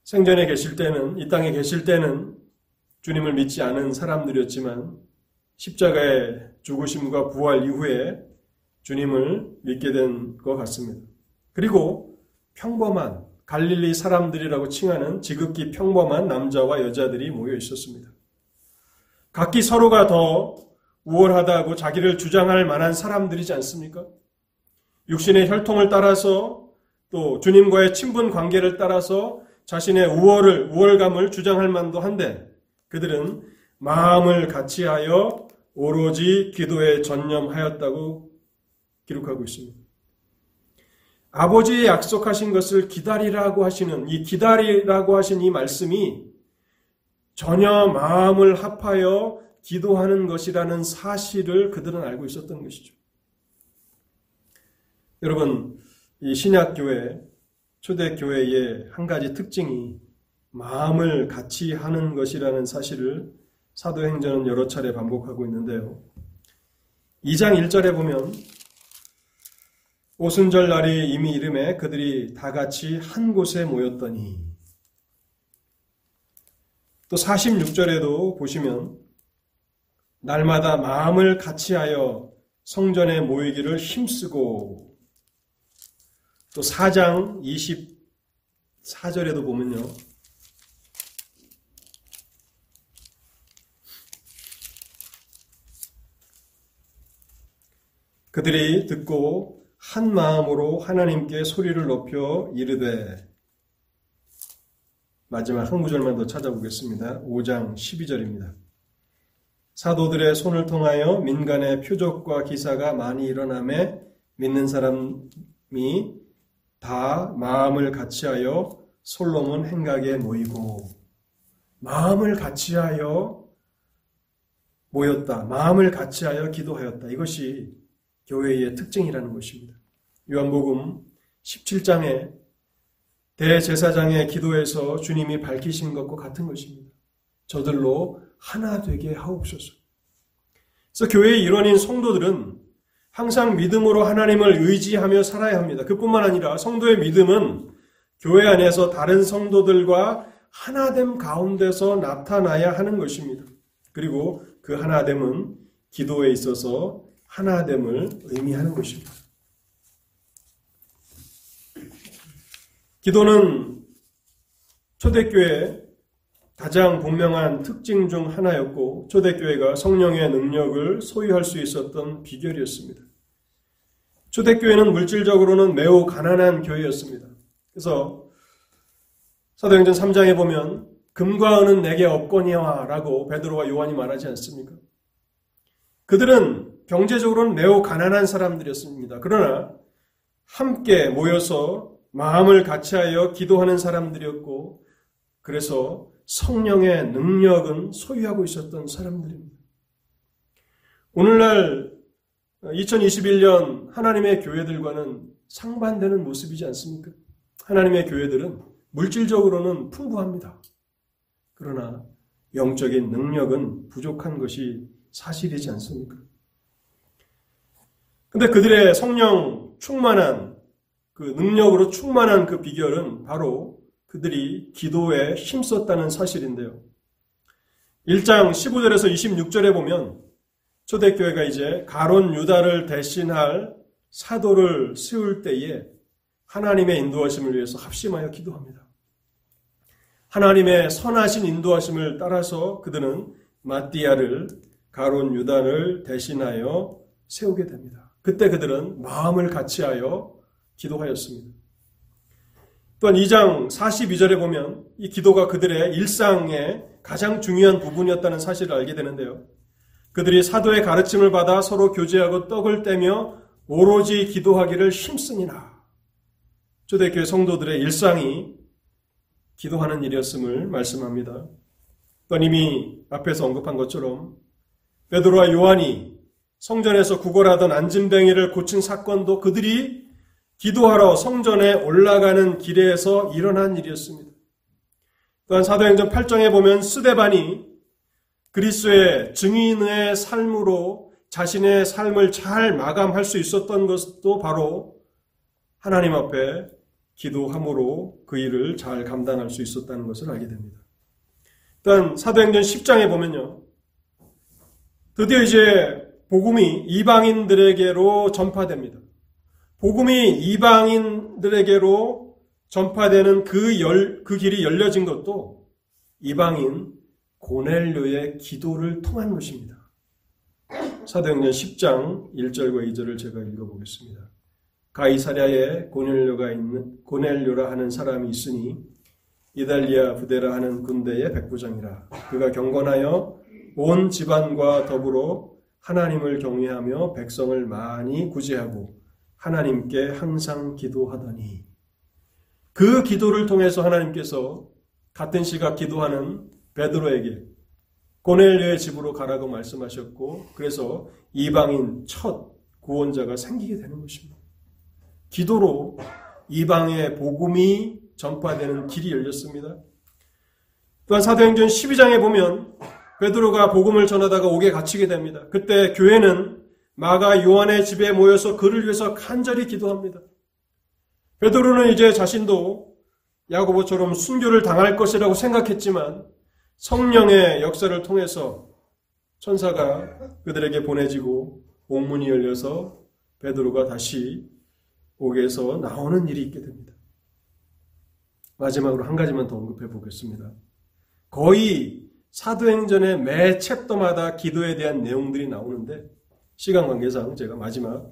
생전에 0.04 0.46
계실 0.46 0.76
때는, 0.76 1.18
이 1.20 1.28
땅에 1.28 1.52
계실 1.52 1.84
때는 1.84 2.38
주님을 3.02 3.34
믿지 3.34 3.62
않은 3.62 3.94
사람들이었지만, 3.94 4.98
십자가의 5.58 6.52
죽으심과 6.64 7.30
부활 7.30 7.64
이후에 7.66 8.20
주님을 8.84 9.58
믿게 9.64 9.92
된 9.92 10.38
것 10.38 10.56
같습니다. 10.58 11.06
그리고 11.54 12.20
평범한 12.54 13.26
갈릴리 13.46 13.94
사람들이라고 13.94 14.70
칭하는 14.70 15.22
지극히 15.22 15.72
평범한 15.72 16.28
남자와 16.28 16.82
여자들이 16.82 17.32
모여 17.32 17.56
있었습니다. 17.56 18.10
각기 19.38 19.62
서로가 19.62 20.08
더 20.08 20.56
우월하다고 21.04 21.76
자기를 21.76 22.18
주장할 22.18 22.66
만한 22.66 22.92
사람들이지 22.92 23.54
않습니까? 23.54 24.08
육신의 25.10 25.48
혈통을 25.48 25.90
따라서 25.90 26.70
또 27.12 27.40
주님과의 27.40 27.94
친분 27.94 28.32
관계를 28.32 28.78
따라서 28.78 29.42
자신의 29.68 30.08
우월을, 30.08 30.72
우월감을 30.72 31.30
주장할 31.30 31.70
만도 31.70 32.00
한데 32.00 32.50
그들은 32.88 33.44
마음을 33.78 34.48
같이하여 34.48 35.48
오로지 35.76 36.52
기도에 36.56 37.04
전념하였다고 37.04 38.32
기록하고 39.06 39.44
있습니다. 39.44 39.78
아버지의 41.30 41.86
약속하신 41.86 42.54
것을 42.54 42.88
기다리라고 42.88 43.64
하시는 43.64 44.10
이 44.10 44.24
기다리라고 44.24 45.16
하신 45.16 45.42
이 45.44 45.52
말씀이 45.52 46.26
전혀 47.38 47.86
마음을 47.86 48.56
합하여 48.56 49.44
기도하는 49.62 50.26
것이라는 50.26 50.84
사실을 50.84 51.70
그들은 51.70 52.02
알고 52.02 52.26
있었던 52.26 52.64
것이죠. 52.64 52.96
여러분, 55.22 55.78
이 56.20 56.34
신약교회, 56.34 57.22
초대교회의 57.82 58.88
한 58.90 59.06
가지 59.06 59.36
특징이 59.36 60.00
마음을 60.50 61.28
같이 61.28 61.74
하는 61.74 62.16
것이라는 62.16 62.66
사실을 62.66 63.32
사도행전은 63.76 64.48
여러 64.48 64.66
차례 64.66 64.92
반복하고 64.92 65.46
있는데요. 65.46 66.02
2장 67.24 67.56
1절에 67.56 67.94
보면 67.94 68.34
오순절 70.18 70.70
날이 70.70 71.12
이미 71.12 71.34
이름에 71.34 71.78
그들이 71.78 72.34
다 72.34 72.52
같이 72.52 72.98
한 72.98 73.36
곳에 73.36 73.64
모였더니 73.64 74.47
또 77.10 77.16
46절에도 77.16 78.38
보시면 78.38 79.00
날마다 80.20 80.78
마음을 80.78 81.38
같이하여 81.38 82.32
성전에 82.66 83.22
모이기를 83.22 83.78
힘쓰고 83.78 84.98
또 86.54 86.62
4장 86.62 87.42
24절에도 88.84 89.46
보면요. 89.46 89.94
그들이 98.32 98.86
듣고 98.86 99.66
한 99.78 100.14
마음으로 100.14 100.80
하나님께 100.80 101.44
소리를 101.44 101.86
높여 101.88 102.52
이르되 102.56 103.27
마지막 105.30 105.70
한 105.70 105.82
구절만 105.82 106.16
더 106.16 106.26
찾아보겠습니다. 106.26 107.22
5장 107.22 107.76
12절입니다. 107.76 108.56
사도들의 109.76 110.34
손을 110.36 110.66
통하여 110.66 111.20
민간의 111.20 111.82
표적과 111.82 112.46
기사가 112.46 112.94
많이 112.94 113.26
일어남에 113.26 114.02
믿는 114.38 114.68
사람이 114.68 116.16
다 116.80 117.34
마음을 117.38 117.92
같이하여 117.92 118.88
솔로몬 119.04 119.66
행각에 119.66 120.16
모이고 120.16 120.88
마음을 121.80 122.36
같이하여 122.36 123.46
모였다. 124.92 125.44
마음을 125.44 125.92
같이하여 125.92 126.52
기도하였다. 126.52 127.10
이것이 127.10 127.76
교회의 128.28 128.76
특징이라는 128.76 129.34
것입니다. 129.34 129.78
요한복음 130.32 131.04
17장에 131.44 132.47
대제사장의 133.38 134.28
기도에서 134.28 134.98
주님이 134.98 135.42
밝히신 135.42 135.94
것과 135.94 136.16
같은 136.16 136.48
것입니다. 136.48 136.92
저들로 137.46 138.22
하나 138.40 138.82
되게 138.82 139.14
하옵소서. 139.14 139.74
그래서 140.92 141.12
교회의 141.12 141.44
일원인 141.44 141.78
성도들은 141.78 142.58
항상 143.12 143.56
믿음으로 143.56 144.04
하나님을 144.04 144.58
의지하며 144.62 145.24
살아야 145.24 145.58
합니다. 145.58 145.86
그뿐만 145.86 146.24
아니라 146.24 146.58
성도의 146.58 147.00
믿음은 147.00 147.72
교회 148.20 148.48
안에서 148.48 148.90
다른 148.90 149.24
성도들과 149.24 150.28
하나됨 150.50 151.18
가운데서 151.18 151.98
나타나야 151.98 152.72
하는 152.72 152.98
것입니다. 152.98 153.44
그리고 153.92 154.44
그 154.62 154.74
하나됨은 154.74 155.56
기도에 155.92 156.32
있어서 156.32 157.04
하나됨을 157.28 158.10
의미하는 158.26 158.74
것입니다. 158.74 159.12
기도는 163.08 163.86
초대교회 164.98 165.82
가장 166.58 167.00
분명한 167.00 167.64
특징 167.64 168.10
중 168.10 168.28
하나였고 168.28 169.08
초대교회가 169.10 169.76
성령의 169.76 170.30
능력을 170.30 171.02
소유할 171.02 171.46
수 171.46 171.58
있었던 171.58 172.24
비결이었습니다. 172.24 173.02
초대교회는 174.32 174.92
물질적으로는 174.92 175.74
매우 175.74 176.06
가난한 176.06 176.64
교회였습니다. 176.64 177.30
그래서 177.72 178.30
사도행전 179.56 179.94
3장에 179.94 180.36
보면 180.36 180.90
금과 181.14 181.62
은은 181.62 181.84
내게 181.84 182.04
없거니와 182.04 182.88
라고 182.88 183.30
베드로와 183.30 183.70
요한이 183.70 183.94
말하지 183.94 184.28
않습니까? 184.28 184.74
그들은 186.08 186.74
경제적으로는 186.88 187.56
매우 187.56 187.82
가난한 187.82 188.26
사람들이었습니다. 188.26 189.22
그러나 189.22 189.72
함께 190.44 191.08
모여서 191.08 191.97
마음을 192.12 192.64
같이하여 192.64 193.34
기도하는 193.34 193.78
사람들이었고 193.78 194.86
그래서 195.42 196.12
성령의 196.26 197.12
능력은 197.12 197.92
소유하고 197.94 198.44
있었던 198.44 198.88
사람들입니다. 198.88 199.56
오늘날 201.14 201.94
2021년 202.64 203.92
하나님의 203.92 204.42
교회들과는 204.42 205.32
상반되는 205.48 206.24
모습이지 206.24 206.66
않습니까? 206.66 207.12
하나님의 207.64 208.06
교회들은 208.06 208.62
물질적으로는 208.92 209.90
풍부합니다. 209.90 210.62
그러나 211.54 212.06
영적인 212.54 213.10
능력은 213.10 213.90
부족한 213.90 214.38
것이 214.38 214.88
사실이지 215.12 215.70
않습니까? 215.72 216.18
근데 218.30 218.48
그들의 218.48 218.94
성령 218.94 219.76
충만한 219.80 220.57
그 221.18 221.24
능력으로 221.24 221.90
충만한 221.90 222.46
그 222.46 222.62
비결은 222.62 223.24
바로 223.24 223.80
그들이 224.06 224.72
기도에 224.74 225.34
힘썼다는 225.34 226.12
사실인데요. 226.12 226.80
1장 228.08 228.52
15절에서 228.52 229.12
26절에 229.12 229.74
보면 229.74 230.22
초대교회가 230.86 231.44
이제 231.46 231.86
가론 231.90 232.36
유다를 232.36 232.86
대신할 232.86 233.74
사도를 234.12 234.96
세울 234.96 235.42
때에 235.42 235.88
하나님의 236.46 237.00
인도하심을 237.00 237.56
위해서 237.56 237.80
합심하여 237.80 238.30
기도합니다. 238.30 238.86
하나님의 240.28 240.92
선하신 240.92 241.48
인도하심을 241.48 242.20
따라서 242.20 242.80
그들은 242.82 243.34
마띠아를 243.64 244.50
가론 244.92 245.34
유다를 245.34 246.04
대신하여 246.04 247.00
세우게 247.28 247.66
됩니다. 247.66 248.14
그때 248.22 248.50
그들은 248.50 249.02
마음을 249.02 249.50
같이하여 249.50 250.37
기도하였습니다. 250.78 251.58
또한 253.00 253.16
2장 253.16 253.70
42절에 253.70 254.40
보면 254.40 254.86
이 254.98 255.10
기도가 255.10 255.48
그들의 255.48 255.94
일상의 255.94 256.84
가장 257.04 257.42
중요한 257.42 257.80
부분이었다는 257.80 258.40
사실을 258.40 258.76
알게 258.76 258.96
되는데요. 258.96 259.44
그들이 260.14 260.42
사도의 260.42 260.82
가르침을 260.82 261.30
받아 261.32 261.62
서로 261.62 261.92
교제하고 261.92 262.48
떡을 262.48 262.82
떼며 262.82 263.38
오로지 263.68 264.26
기도하기를 264.26 264.90
힘쓰니라. 264.90 265.78
초대교회 266.88 267.26
성도들의 267.26 267.80
일상이 267.82 268.56
기도하는 269.58 270.04
일이었음을 270.04 270.68
말씀합니다. 270.68 271.48
또한 272.28 272.44
이미 272.44 273.00
앞에서 273.10 273.46
언급한 273.46 273.78
것처럼 273.78 274.36
베드로와 275.10 275.52
요한이 275.52 276.18
성전에서 276.60 277.20
구걸하던 277.20 277.72
안진뱅이를 277.72 278.52
고친 278.52 278.82
사건도 278.82 279.40
그들이 279.40 280.07
기도하러 280.58 281.16
성전에 281.16 281.74
올라가는 281.74 282.58
길에서 282.58 283.32
일어난 283.34 283.78
일이었습니다. 283.78 284.32
또한 285.48 285.64
사도행전 285.64 286.10
8장에 286.10 286.52
보면 286.52 286.82
스데반이 286.82 287.66
그리스의 288.52 289.34
증인의 289.34 290.16
삶으로 290.16 291.14
자신의 291.30 291.86
삶을 291.86 292.32
잘 292.32 292.76
마감할 292.76 293.24
수 293.24 293.38
있었던 293.38 293.86
것도 293.86 294.40
바로 294.40 294.96
하나님 295.78 296.14
앞에 296.14 296.68
기도함으로 297.16 298.20
그 298.26 298.38
일을 298.38 298.78
잘 298.78 299.04
감당할 299.04 299.50
수 299.50 299.62
있었다는 299.62 300.08
것을 300.08 300.30
알게 300.30 300.48
됩니다. 300.48 300.80
또한 301.84 302.18
사도행전 302.18 302.62
10장에 302.62 303.08
보면요. 303.10 303.62
드디어 305.16 305.42
이제 305.42 306.08
복음이 306.30 306.86
이방인들에게로 306.88 308.32
전파됩니다. 308.32 309.00
복음이 309.80 310.40
이방인들에게로 310.40 312.36
전파되는 312.70 313.44
그, 313.44 313.80
열, 313.80 314.24
그 314.24 314.38
길이 314.38 314.64
열려진 314.64 315.06
것도 315.06 315.68
이방인 316.20 316.94
고넬료의 317.38 318.40
기도를 318.40 319.04
통한 319.04 319.32
것입니다. 319.34 319.78
사도행전 321.06 321.52
10장 321.52 322.34
1절과 322.34 322.92
2절을 322.92 323.18
제가 323.20 323.40
읽어보겠습니다. 323.42 324.30
가이사랴에 324.94 325.90
고넬료가 325.90 326.52
있는 326.52 327.04
고넬료라 327.04 327.70
하는 327.70 327.92
사람이 327.92 328.30
있으니 328.30 328.84
이달리아 329.54 330.16
부대라 330.16 330.54
하는 330.54 330.82
군대의 330.82 331.34
백부장이라 331.34 332.10
그가 332.32 332.52
경건하여 332.52 333.40
온 333.76 334.10
집안과 334.10 334.88
더불어 334.88 335.52
하나님을 335.82 336.40
경외하며 336.40 337.14
백성을 337.14 337.66
많이 337.68 338.28
구제하고 338.28 338.98
하나님께 339.38 340.10
항상 340.10 340.76
기도하더니 340.76 341.66
그 342.74 343.04
기도를 343.04 343.46
통해서 343.46 343.84
하나님께서 343.84 344.68
같은 345.14 345.44
시각 345.44 345.76
기도하는 345.76 346.50
베드로에게 346.74 347.44
고넬료의 348.22 348.78
집으로 348.78 349.14
가라고 349.14 349.48
말씀하셨고 349.48 350.48
그래서 350.54 351.08
이방인 351.34 352.06
첫 352.06 352.52
구원자가 352.82 353.36
생기게 353.36 353.78
되는 353.78 354.02
것입니다. 354.02 354.38
기도로 355.30 355.98
이방의 356.50 357.16
복음이 357.16 358.00
전파되는 358.16 358.88
길이 358.88 359.12
열렸습니다. 359.12 359.78
또한 361.06 361.22
사도행전 361.22 361.68
12장에 361.68 362.20
보면 362.20 362.78
베드로가 363.20 363.72
복음을 363.72 364.06
전하다가 364.08 364.48
옥에 364.48 364.72
갇히게 364.72 365.08
됩니다. 365.08 365.48
그때 365.50 365.94
교회는 365.94 366.57
마가 366.98 367.44
요한의 367.44 367.86
집에 367.86 368.12
모여서 368.12 368.58
그를 368.58 368.84
위해서 368.84 369.14
간절히 369.14 369.68
기도합니다. 369.68 370.20
베드로는 371.40 371.94
이제 371.94 372.12
자신도 372.12 372.98
야고보처럼 373.52 374.16
순교를 374.16 374.64
당할 374.64 374.96
것이라고 374.96 375.36
생각했지만 375.36 376.26
성령의 376.78 377.62
역사를 377.62 378.02
통해서 378.02 378.70
천사가 379.38 380.40
그들에게 380.44 380.84
보내지고 380.84 381.64
옥문이 381.88 382.30
열려서 382.30 383.00
베드로가 383.40 383.86
다시 383.86 384.50
옥에서 385.20 385.78
나오는 385.78 386.28
일이 386.28 386.42
있게 386.44 386.60
됩니다. 386.60 386.94
마지막으로 388.58 389.04
한 389.04 389.16
가지만 389.16 389.46
더 389.46 389.56
언급해 389.56 389.88
보겠습니다. 389.88 390.52
거의 391.30 392.08
사도행전의 392.32 393.22
매 393.22 393.60
챕터마다 393.60 394.36
기도에 394.36 394.76
대한 394.76 395.04
내용들이 395.04 395.48
나오는데 395.48 396.17
시간 396.58 396.88
관계상 396.88 397.36
제가 397.36 397.56
마지막 397.56 398.12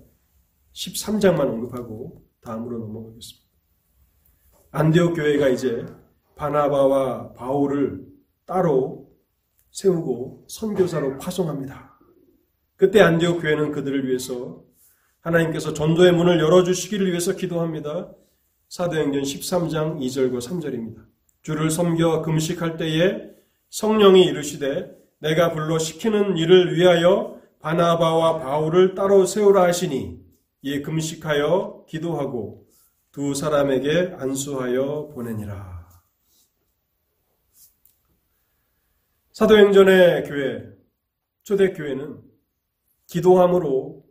13장만 0.74 1.42
언급하고 1.42 2.24
다음으로 2.42 2.78
넘어가겠습니다. 2.78 3.44
안디옥 4.70 5.16
교회가 5.16 5.50
이제 5.50 5.84
바나바와 6.36 7.34
바울을 7.34 8.06
따로 8.46 9.10
세우고 9.72 10.46
선교사로 10.48 11.18
파송합니다. 11.18 11.98
그때 12.76 13.02
안디옥 13.02 13.42
교회는 13.42 13.72
그들을 13.72 14.08
위해서 14.08 14.64
하나님께서 15.22 15.74
전도의 15.74 16.12
문을 16.12 16.40
열어주시기를 16.40 17.08
위해서 17.10 17.36
기도합니다. 17.36 18.14
사도행전 18.70 19.24
13장 19.24 20.00
2절과 20.00 20.40
3절입니다. 20.40 21.04
주를 21.42 21.72
섬겨 21.72 22.22
금식할 22.22 22.78
때에 22.78 23.32
성령이 23.70 24.24
이르시되 24.26 24.96
내가 25.20 25.52
불러 25.52 25.80
시키는 25.80 26.38
일을 26.38 26.76
위하여 26.76 27.35
바나바와 27.66 28.38
바울을 28.38 28.94
따로 28.94 29.26
세우라 29.26 29.64
하시니 29.64 30.24
이에 30.62 30.84
금식하여 30.84 31.86
기도하고 31.90 32.68
두 33.12 33.34
사람에게 33.34 34.18
안수하여 34.20 35.10
보내니라. 35.16 35.90
사도행전의 39.32 40.26
교회, 40.26 40.64
초대교회는 41.42 42.22
기도함으로 43.08 44.06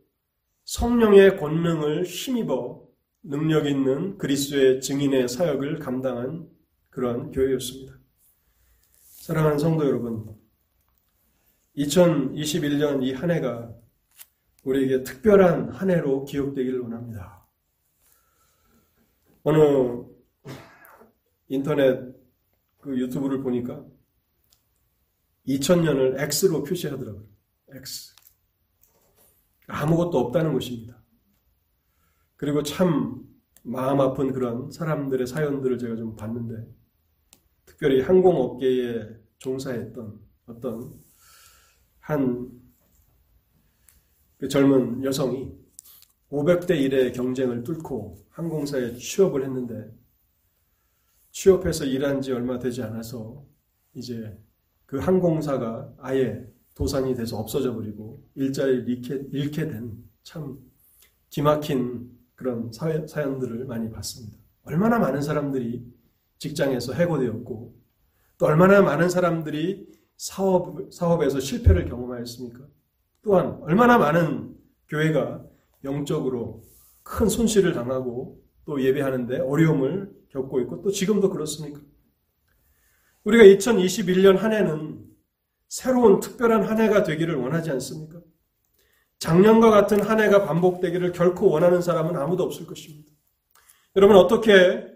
성령의 0.64 1.38
권능을 1.38 2.02
힘입어 2.06 2.82
능력 3.22 3.66
있는 3.66 4.18
그리스도의 4.18 4.80
증인의 4.80 5.28
사역을 5.28 5.78
감당한 5.78 6.48
그러한 6.90 7.30
교회였습니다. 7.30 8.00
사랑하는 8.98 9.60
성도 9.60 9.86
여러분, 9.86 10.43
2021년 11.76 13.02
이 13.02 13.12
한 13.12 13.30
해가 13.30 13.74
우리에게 14.64 15.02
특별한 15.02 15.70
한 15.70 15.90
해로 15.90 16.24
기억되기를 16.24 16.80
원합니다. 16.80 17.46
어느 19.42 20.04
인터넷 21.48 22.14
그 22.78 22.98
유튜브를 22.98 23.42
보니까 23.42 23.84
2000년을 25.46 26.18
X로 26.18 26.62
표시하더라고요. 26.62 27.26
X. 27.70 28.14
아무것도 29.66 30.18
없다는 30.18 30.52
것입니다. 30.54 31.02
그리고 32.36 32.62
참 32.62 33.22
마음 33.62 34.00
아픈 34.00 34.32
그런 34.32 34.70
사람들의 34.70 35.26
사연들을 35.26 35.78
제가 35.78 35.96
좀 35.96 36.16
봤는데, 36.16 36.66
특별히 37.64 38.00
항공업계에 38.02 39.16
종사했던 39.38 40.20
어떤 40.46 41.03
한 42.06 42.50
그 44.38 44.48
젊은 44.48 45.02
여성이 45.04 45.52
500대 46.30 46.70
1의 46.70 47.14
경쟁을 47.14 47.62
뚫고 47.62 48.18
항공사에 48.30 48.94
취업을 48.94 49.44
했는데, 49.44 49.90
취업해서 51.30 51.84
일한 51.84 52.20
지 52.20 52.32
얼마 52.32 52.58
되지 52.58 52.82
않아서 52.82 53.44
이제 53.94 54.38
그 54.86 54.98
항공사가 54.98 55.92
아예 55.98 56.46
도산이 56.74 57.14
돼서 57.14 57.38
없어져 57.38 57.74
버리고 57.74 58.22
일자리를 58.34 58.88
잃게, 58.88 59.22
잃게 59.32 59.66
된 59.68 60.04
참 60.24 60.58
기막힌 61.30 62.10
그런 62.34 62.72
사회, 62.72 63.06
사연들을 63.06 63.66
많이 63.66 63.90
봤습니다. 63.90 64.38
얼마나 64.62 64.98
많은 64.98 65.20
사람들이 65.20 65.84
직장에서 66.38 66.94
해고되었고 66.94 67.76
또 68.38 68.46
얼마나 68.46 68.80
많은 68.82 69.08
사람들이 69.10 69.86
사업, 70.16 70.92
사업에서 70.92 71.40
실패를 71.40 71.88
경험하였습니까? 71.88 72.60
또한 73.22 73.58
얼마나 73.62 73.98
많은 73.98 74.54
교회가 74.88 75.44
영적으로 75.84 76.62
큰 77.02 77.28
손실을 77.28 77.72
당하고 77.72 78.42
또 78.64 78.82
예배하는데 78.82 79.40
어려움을 79.40 80.12
겪고 80.30 80.60
있고 80.60 80.82
또 80.82 80.90
지금도 80.90 81.30
그렇습니까? 81.30 81.80
우리가 83.24 83.44
2021년 83.44 84.36
한 84.36 84.52
해는 84.52 85.04
새로운 85.68 86.20
특별한 86.20 86.64
한 86.64 86.80
해가 86.80 87.02
되기를 87.04 87.36
원하지 87.36 87.70
않습니까? 87.72 88.20
작년과 89.18 89.70
같은 89.70 90.02
한 90.02 90.20
해가 90.20 90.44
반복되기를 90.44 91.12
결코 91.12 91.48
원하는 91.48 91.80
사람은 91.80 92.16
아무도 92.16 92.42
없을 92.42 92.66
것입니다. 92.66 93.10
여러분, 93.96 94.16
어떻게 94.16 94.86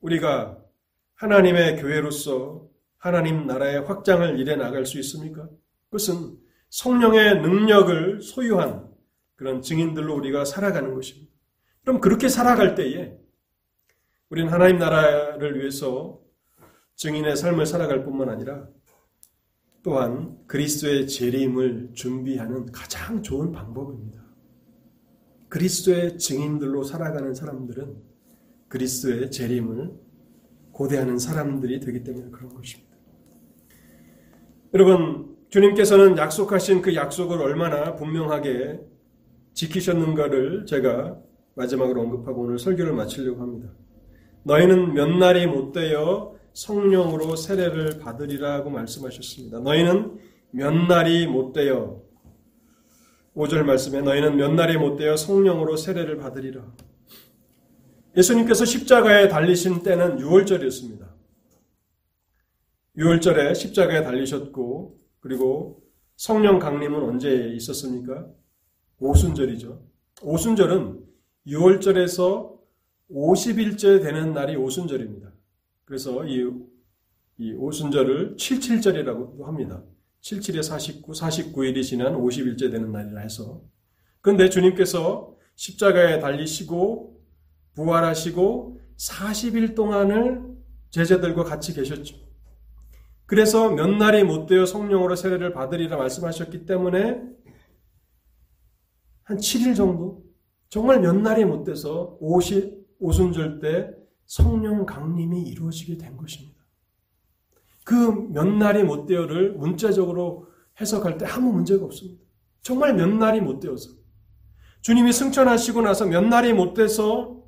우리가 0.00 0.58
하나님의 1.14 1.80
교회로서 1.80 2.66
하나님 3.02 3.48
나라의 3.48 3.80
확장을 3.80 4.38
이뤄 4.38 4.54
나갈 4.54 4.86
수 4.86 4.96
있습니까? 5.00 5.48
그것은 5.86 6.38
성령의 6.70 7.42
능력을 7.42 8.22
소유한 8.22 8.88
그런 9.34 9.60
증인들로 9.60 10.14
우리가 10.14 10.44
살아가는 10.44 10.94
것입니다. 10.94 11.32
그럼 11.82 12.00
그렇게 12.00 12.28
살아갈 12.28 12.76
때에 12.76 13.18
우리는 14.30 14.52
하나님 14.52 14.78
나라를 14.78 15.58
위해서 15.58 16.20
증인의 16.94 17.34
삶을 17.34 17.66
살아갈 17.66 18.04
뿐만 18.04 18.28
아니라 18.28 18.68
또한 19.82 20.38
그리스도의 20.46 21.08
재림을 21.08 21.90
준비하는 21.94 22.70
가장 22.70 23.20
좋은 23.20 23.50
방법입니다. 23.50 24.22
그리스도의 25.48 26.18
증인들로 26.18 26.84
살아가는 26.84 27.34
사람들은 27.34 28.00
그리스도의 28.68 29.32
재림을 29.32 29.92
고대하는 30.70 31.18
사람들이 31.18 31.80
되기 31.80 32.04
때문에 32.04 32.30
그런 32.30 32.54
것입니다. 32.54 32.91
여러분, 34.74 35.36
주님께서는 35.50 36.16
약속하신 36.16 36.80
그 36.80 36.94
약속을 36.94 37.42
얼마나 37.42 37.94
분명하게 37.94 38.80
지키셨는가를 39.52 40.64
제가 40.64 41.18
마지막으로 41.54 42.00
언급하고 42.00 42.42
오늘 42.42 42.58
설교를 42.58 42.94
마치려고 42.94 43.42
합니다. 43.42 43.68
너희는 44.44 44.94
몇 44.94 45.08
날이 45.10 45.46
못 45.46 45.72
되어 45.72 46.36
성령으로 46.54 47.36
세례를 47.36 47.98
받으리라고 47.98 48.70
말씀하셨습니다. 48.70 49.60
너희는 49.60 50.18
몇 50.52 50.72
날이 50.72 51.26
못 51.26 51.52
되어 51.52 52.00
5절 53.36 53.64
말씀에 53.64 54.00
너희는 54.00 54.36
몇 54.36 54.52
날이 54.54 54.78
못 54.78 54.96
되어 54.96 55.16
성령으로 55.16 55.76
세례를 55.76 56.16
받으리라. 56.16 56.62
예수님께서 58.16 58.64
십자가에 58.64 59.28
달리신 59.28 59.82
때는 59.82 60.16
6월절이었습니다. 60.16 61.11
6월절에 62.96 63.54
십자가에 63.54 64.02
달리셨고 64.02 65.00
그리고 65.20 65.82
성령 66.16 66.58
강림은 66.58 67.02
언제 67.02 67.52
있었습니까? 67.54 68.26
오순절이죠. 68.98 69.82
오순절은 70.22 71.04
6월절에서 71.46 72.52
50일째 73.10 74.02
되는 74.02 74.32
날이 74.32 74.56
오순절입니다. 74.56 75.32
그래서 75.84 76.24
이, 76.24 76.50
이 77.38 77.52
오순절을 77.54 78.36
77절이라고 78.36 79.44
합니다. 79.44 79.82
77에 80.20 80.62
49, 80.62 81.12
49일이 81.12 81.82
지난 81.82 82.14
50일째 82.14 82.70
되는 82.70 82.92
날이라 82.92 83.20
해서. 83.20 83.62
그런데 84.20 84.48
주님께서 84.48 85.36
십자가에 85.56 86.20
달리시고 86.20 87.20
부활하시고 87.74 88.80
40일 88.96 89.74
동안을 89.74 90.42
제자들과 90.90 91.42
같이 91.42 91.74
계셨죠. 91.74 92.31
그래서 93.32 93.70
몇 93.70 93.88
날이 93.88 94.24
못 94.24 94.44
되어 94.44 94.66
성령으로 94.66 95.16
세례를 95.16 95.54
받으리라 95.54 95.96
말씀하셨기 95.96 96.66
때문에 96.66 97.22
한 99.22 99.38
7일 99.38 99.74
정도? 99.74 100.22
정말 100.68 101.00
몇 101.00 101.16
날이 101.16 101.46
못 101.46 101.64
돼서 101.64 102.18
50, 102.20 102.74
오순절 102.98 103.60
때 103.60 103.88
성령 104.26 104.84
강림이 104.84 105.44
이루어지게 105.44 105.96
된 105.96 106.18
것입니다. 106.18 106.60
그 107.84 107.94
몇 108.34 108.46
날이 108.46 108.82
못 108.82 109.06
되어를 109.06 109.54
문자적으로 109.54 110.48
해석할 110.78 111.16
때 111.16 111.24
아무 111.24 111.54
문제가 111.54 111.86
없습니다. 111.86 112.22
정말 112.60 112.92
몇 112.94 113.08
날이 113.08 113.40
못 113.40 113.60
되어서. 113.60 113.92
주님이 114.82 115.10
승천하시고 115.10 115.80
나서 115.80 116.04
몇 116.04 116.20
날이 116.20 116.52
못 116.52 116.74
돼서 116.74 117.42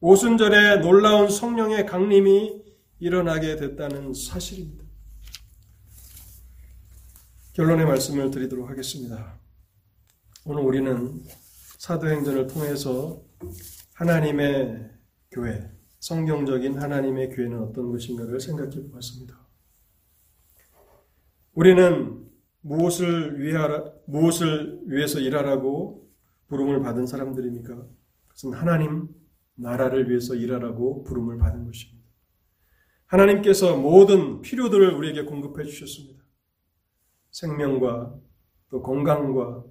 오순절에 0.00 0.76
놀라운 0.76 1.28
성령의 1.28 1.84
강림이 1.84 2.62
일어나게 3.00 3.56
됐다는 3.56 4.14
사실입니다. 4.14 4.87
결론의 7.58 7.86
말씀을 7.86 8.30
드리도록 8.30 8.70
하겠습니다. 8.70 9.36
오늘 10.44 10.62
우리는 10.62 11.20
사도행전을 11.78 12.46
통해서 12.46 13.20
하나님의 13.94 14.88
교회, 15.32 15.68
성경적인 15.98 16.80
하나님의 16.80 17.30
교회는 17.30 17.58
어떤 17.60 17.90
것인가를 17.90 18.38
생각해 18.38 18.88
보았습니다. 18.88 19.44
우리는 21.54 22.28
무엇을 22.60 23.40
위하라, 23.40 23.92
무엇을 24.06 24.82
위해서 24.86 25.18
일하라고 25.18 26.08
부름을 26.46 26.80
받은 26.80 27.08
사람들입니까? 27.08 27.88
그것은 28.28 28.52
하나님 28.52 29.08
나라를 29.56 30.08
위해서 30.08 30.36
일하라고 30.36 31.02
부름을 31.02 31.38
받은 31.38 31.64
것입니다. 31.64 32.08
하나님께서 33.06 33.76
모든 33.76 34.42
필요들을 34.42 34.92
우리에게 34.94 35.22
공급해 35.24 35.64
주셨습니다. 35.64 36.17
생명과 37.30 38.14
또 38.70 38.82
건강과 38.82 39.64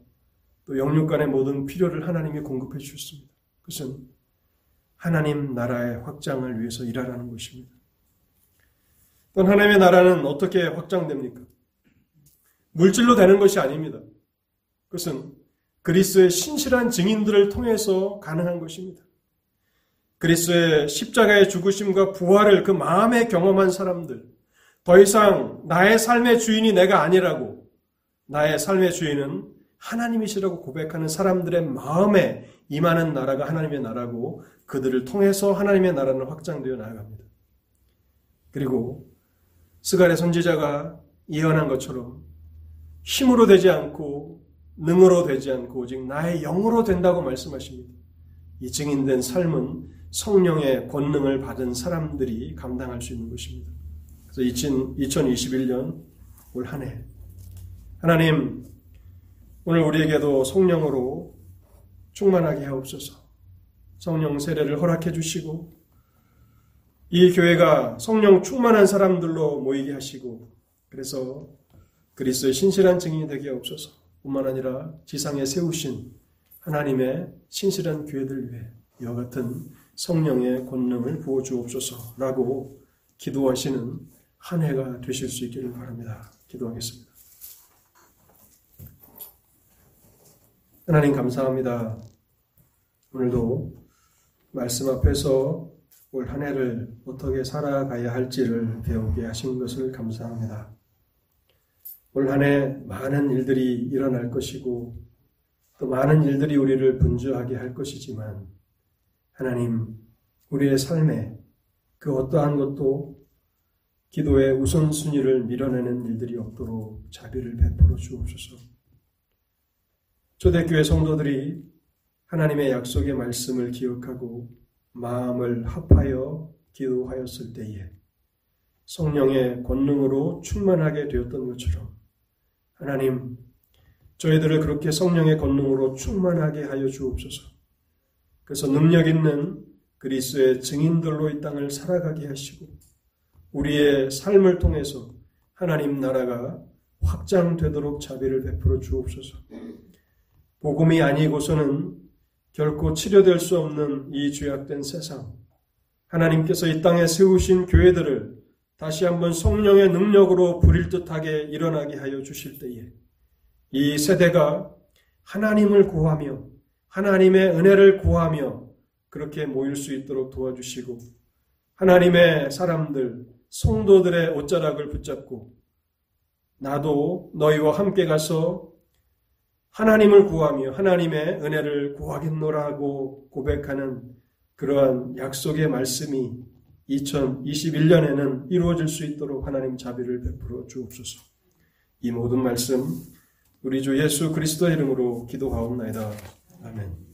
또 0.66 0.78
영육 0.78 1.08
간의 1.08 1.28
모든 1.28 1.66
필요를 1.66 2.08
하나님이 2.08 2.42
공급해 2.42 2.78
주셨습니다. 2.78 3.32
그것은 3.62 4.08
하나님 4.96 5.54
나라의 5.54 6.02
확장을 6.02 6.60
위해서 6.60 6.84
일하라는 6.84 7.30
것입니다. 7.30 7.72
또 9.34 9.44
하나님의 9.44 9.78
나라는 9.78 10.26
어떻게 10.26 10.64
확장됩니까? 10.64 11.42
물질로 12.72 13.16
되는 13.16 13.40
것이 13.40 13.60
아닙니다. 13.60 14.02
그것은 14.90 15.34
그리스의 15.84 16.30
신실한 16.30 16.90
증인들을 16.90 17.50
통해서 17.50 18.20
가능한 18.20 18.60
것입니다. 18.60 19.04
그리스의 20.18 20.90
십자가의 20.90 21.50
죽으심과 21.50 22.12
부활을 22.12 22.64
그 22.64 22.72
마음에 22.72 23.28
경험한 23.28 23.70
사람들, 23.72 24.26
더 24.88 24.98
이상 24.98 25.64
나의 25.66 26.00
삶의 26.00 26.40
주인이 26.40 26.72
내가 26.72 27.02
아니라고 27.02 27.68
나의 28.26 28.58
삶의 28.58 28.94
주인은 28.94 29.54
하나님이시라고 29.80 30.62
고백하는 30.62 31.10
사람들의 31.10 31.66
마음에 31.66 32.46
임하는 32.70 33.14
나라가 33.14 33.50
하나님의 33.50 33.82
나라고 33.82 34.46
그들을 34.66 35.04
통해서 35.04 35.52
하나님의 35.52 35.92
나라는 35.92 36.26
확장되어 36.28 36.78
나아갑니다. 36.78 37.26
그리고 38.52 39.12
스갈의 39.82 40.16
선지자가 40.16 41.02
예언한 41.34 41.68
것처럼 41.68 42.24
힘으로 43.04 43.46
되지 43.46 43.70
않고 43.70 44.42
능으로 44.78 45.26
되지 45.26 45.52
않고 45.52 45.82
오직 45.82 46.02
나의 46.08 46.44
영으로 46.44 46.86
된다고 46.86 47.22
말씀하십니다. 47.22 47.92
이 48.62 48.72
증인된 48.72 49.22
삶은 49.22 49.90
성령의 50.12 50.88
권능을 50.88 51.42
받은 51.42 51.74
사람들이 51.74 52.56
감당할 52.56 53.02
수 53.02 53.12
있는 53.12 53.30
것입니다. 53.30 53.78
그래서 54.38 54.42
2021년 54.54 56.04
올 56.54 56.68
한 56.68 56.84
해 56.84 57.04
하나님 57.98 58.64
오늘 59.66 59.82
우리에게도 59.82 60.44
성령으로 60.44 61.36
충만하게 62.14 62.66
하옵소서. 62.66 63.16
성령 63.98 64.38
세례를 64.38 64.80
허락해 64.80 65.12
주시고 65.12 65.76
이 67.10 67.32
교회가 67.34 67.98
성령 67.98 68.44
충만한 68.44 68.86
사람들로 68.86 69.62
모이게 69.62 69.94
하시고 69.94 70.52
그래서 70.90 71.50
그리스도의 72.14 72.54
신실한 72.54 73.00
증인이 73.00 73.28
되게 73.28 73.50
하옵소서. 73.50 73.90
뿐만 74.22 74.46
아니라 74.46 74.94
지상에 75.06 75.46
세우신 75.46 76.14
하나님의 76.60 77.34
신실한 77.50 78.06
교회들 78.06 78.52
위해 78.52 78.68
이와 79.02 79.16
같은 79.16 79.66
성령의 79.96 80.68
권능을 80.68 81.22
부어 81.22 81.42
주옵소서라고 81.42 82.84
기도하시는 83.18 84.17
한 84.50 84.64
해가 84.64 85.02
되실 85.02 85.28
수 85.28 85.44
있기를 85.46 85.74
바랍니다. 85.74 86.32
기도하겠습니다. 86.48 87.12
하나님 90.86 91.14
감사합니다. 91.14 91.98
오늘도 93.14 93.84
말씀 94.52 94.90
앞에서 94.90 95.70
올 96.12 96.26
한 96.30 96.42
해를 96.42 96.96
어떻게 97.06 97.44
살아가야 97.44 98.14
할지를 98.14 98.82
배우게 98.84 99.26
하신 99.26 99.60
것을 99.60 99.92
감사합니다. 99.92 100.74
올 102.14 102.30
한 102.30 102.42
해 102.42 102.68
많은 102.86 103.30
일들이 103.32 103.74
일어날 103.90 104.32
것이고 104.32 104.98
또 105.78 105.88
많은 105.88 106.24
일들이 106.24 106.56
우리를 106.56 106.98
분주하게 107.00 107.58
할 107.58 107.74
것이지만 107.74 108.48
하나님 109.34 109.98
우리의 110.50 110.78
삶에 110.78 111.38
그 112.00 112.16
어떠한 112.16 112.56
것도 112.56 113.18
기도의 114.18 114.54
우선순위를 114.54 115.44
밀어내는 115.44 116.08
일들이 116.08 116.38
없도록 116.38 117.06
자비를 117.12 117.56
베풀어 117.56 117.96
주옵소서. 117.96 118.58
초대교회 120.38 120.84
성도들이 120.84 121.64
하나님의 122.26 122.72
약속의 122.72 123.14
말씀을 123.14 123.70
기억하고 123.70 124.50
마음을 124.94 125.68
합하여 125.68 126.52
기도하였을 126.74 127.54
때에 127.54 127.92
성령의 128.86 129.62
권능으로 129.62 130.42
충만하게 130.44 131.10
되었던 131.10 131.46
것처럼 131.46 131.96
하나님 132.74 133.38
저희들을 134.18 134.62
그렇게 134.62 134.90
성령의 134.90 135.38
권능으로 135.38 135.94
충만하게 135.94 136.64
하여 136.64 136.88
주옵소서. 136.88 137.52
그래서 138.46 138.66
능력 138.66 139.08
있는 139.08 139.64
그리스의 140.00 140.62
증인들로 140.62 141.30
이 141.30 141.40
땅을 141.40 141.70
살아가게 141.70 142.26
하시고 142.26 142.87
우리의 143.58 144.12
삶을 144.12 144.60
통해서 144.60 145.10
하나님 145.56 146.00
나라가 146.00 146.64
확장되도록 147.02 148.02
자비를 148.02 148.44
베풀어 148.44 148.80
주옵소서. 148.80 149.40
복음이 150.60 151.02
아니고서는 151.02 151.98
결코 152.54 152.94
치료될 152.94 153.40
수 153.40 153.58
없는 153.60 154.14
이 154.14 154.32
죄악된 154.32 154.84
세상, 154.84 155.34
하나님께서 156.08 156.68
이 156.68 156.82
땅에 156.82 157.08
세우신 157.08 157.66
교회들을 157.66 158.38
다시 158.78 159.06
한번 159.06 159.34
성령의 159.34 159.90
능력으로 159.90 160.60
부릴 160.60 160.90
듯하게 160.90 161.44
일어나게 161.50 161.98
하여 161.98 162.22
주실 162.22 162.60
때에 162.60 162.92
이 163.72 163.98
세대가 163.98 164.72
하나님을 165.24 165.88
구하며 165.88 166.44
하나님의 166.90 167.50
은혜를 167.50 167.98
구하며 167.98 168.68
그렇게 169.10 169.46
모일 169.46 169.76
수 169.76 169.94
있도록 169.96 170.32
도와주시고 170.32 171.00
하나님의 171.76 172.52
사람들, 172.52 173.37
성도들의 173.50 174.38
옷자락을 174.38 174.90
붙잡고 174.90 175.54
나도 176.60 177.32
너희와 177.36 177.78
함께 177.78 178.06
가서 178.06 178.72
하나님을 179.72 180.26
구하며 180.26 180.72
하나님의 180.72 181.42
은혜를 181.42 181.94
구하겠노라고 181.96 183.30
고백하는 183.30 184.02
그러한 184.56 185.18
약속의 185.18 185.68
말씀이 185.68 186.44
2021년에는 186.90 188.48
이루어질 188.50 188.88
수 188.88 189.06
있도록 189.06 189.46
하나님 189.46 189.78
자비를 189.78 190.24
베풀어 190.24 190.66
주옵소서. 190.68 191.22
이 192.02 192.12
모든 192.12 192.42
말씀 192.42 192.86
우리 193.62 193.82
주 193.82 193.98
예수 194.02 194.32
그리스도 194.32 194.70
이름으로 194.70 195.28
기도하옵나이다. 195.28 196.12
아멘. 196.64 197.07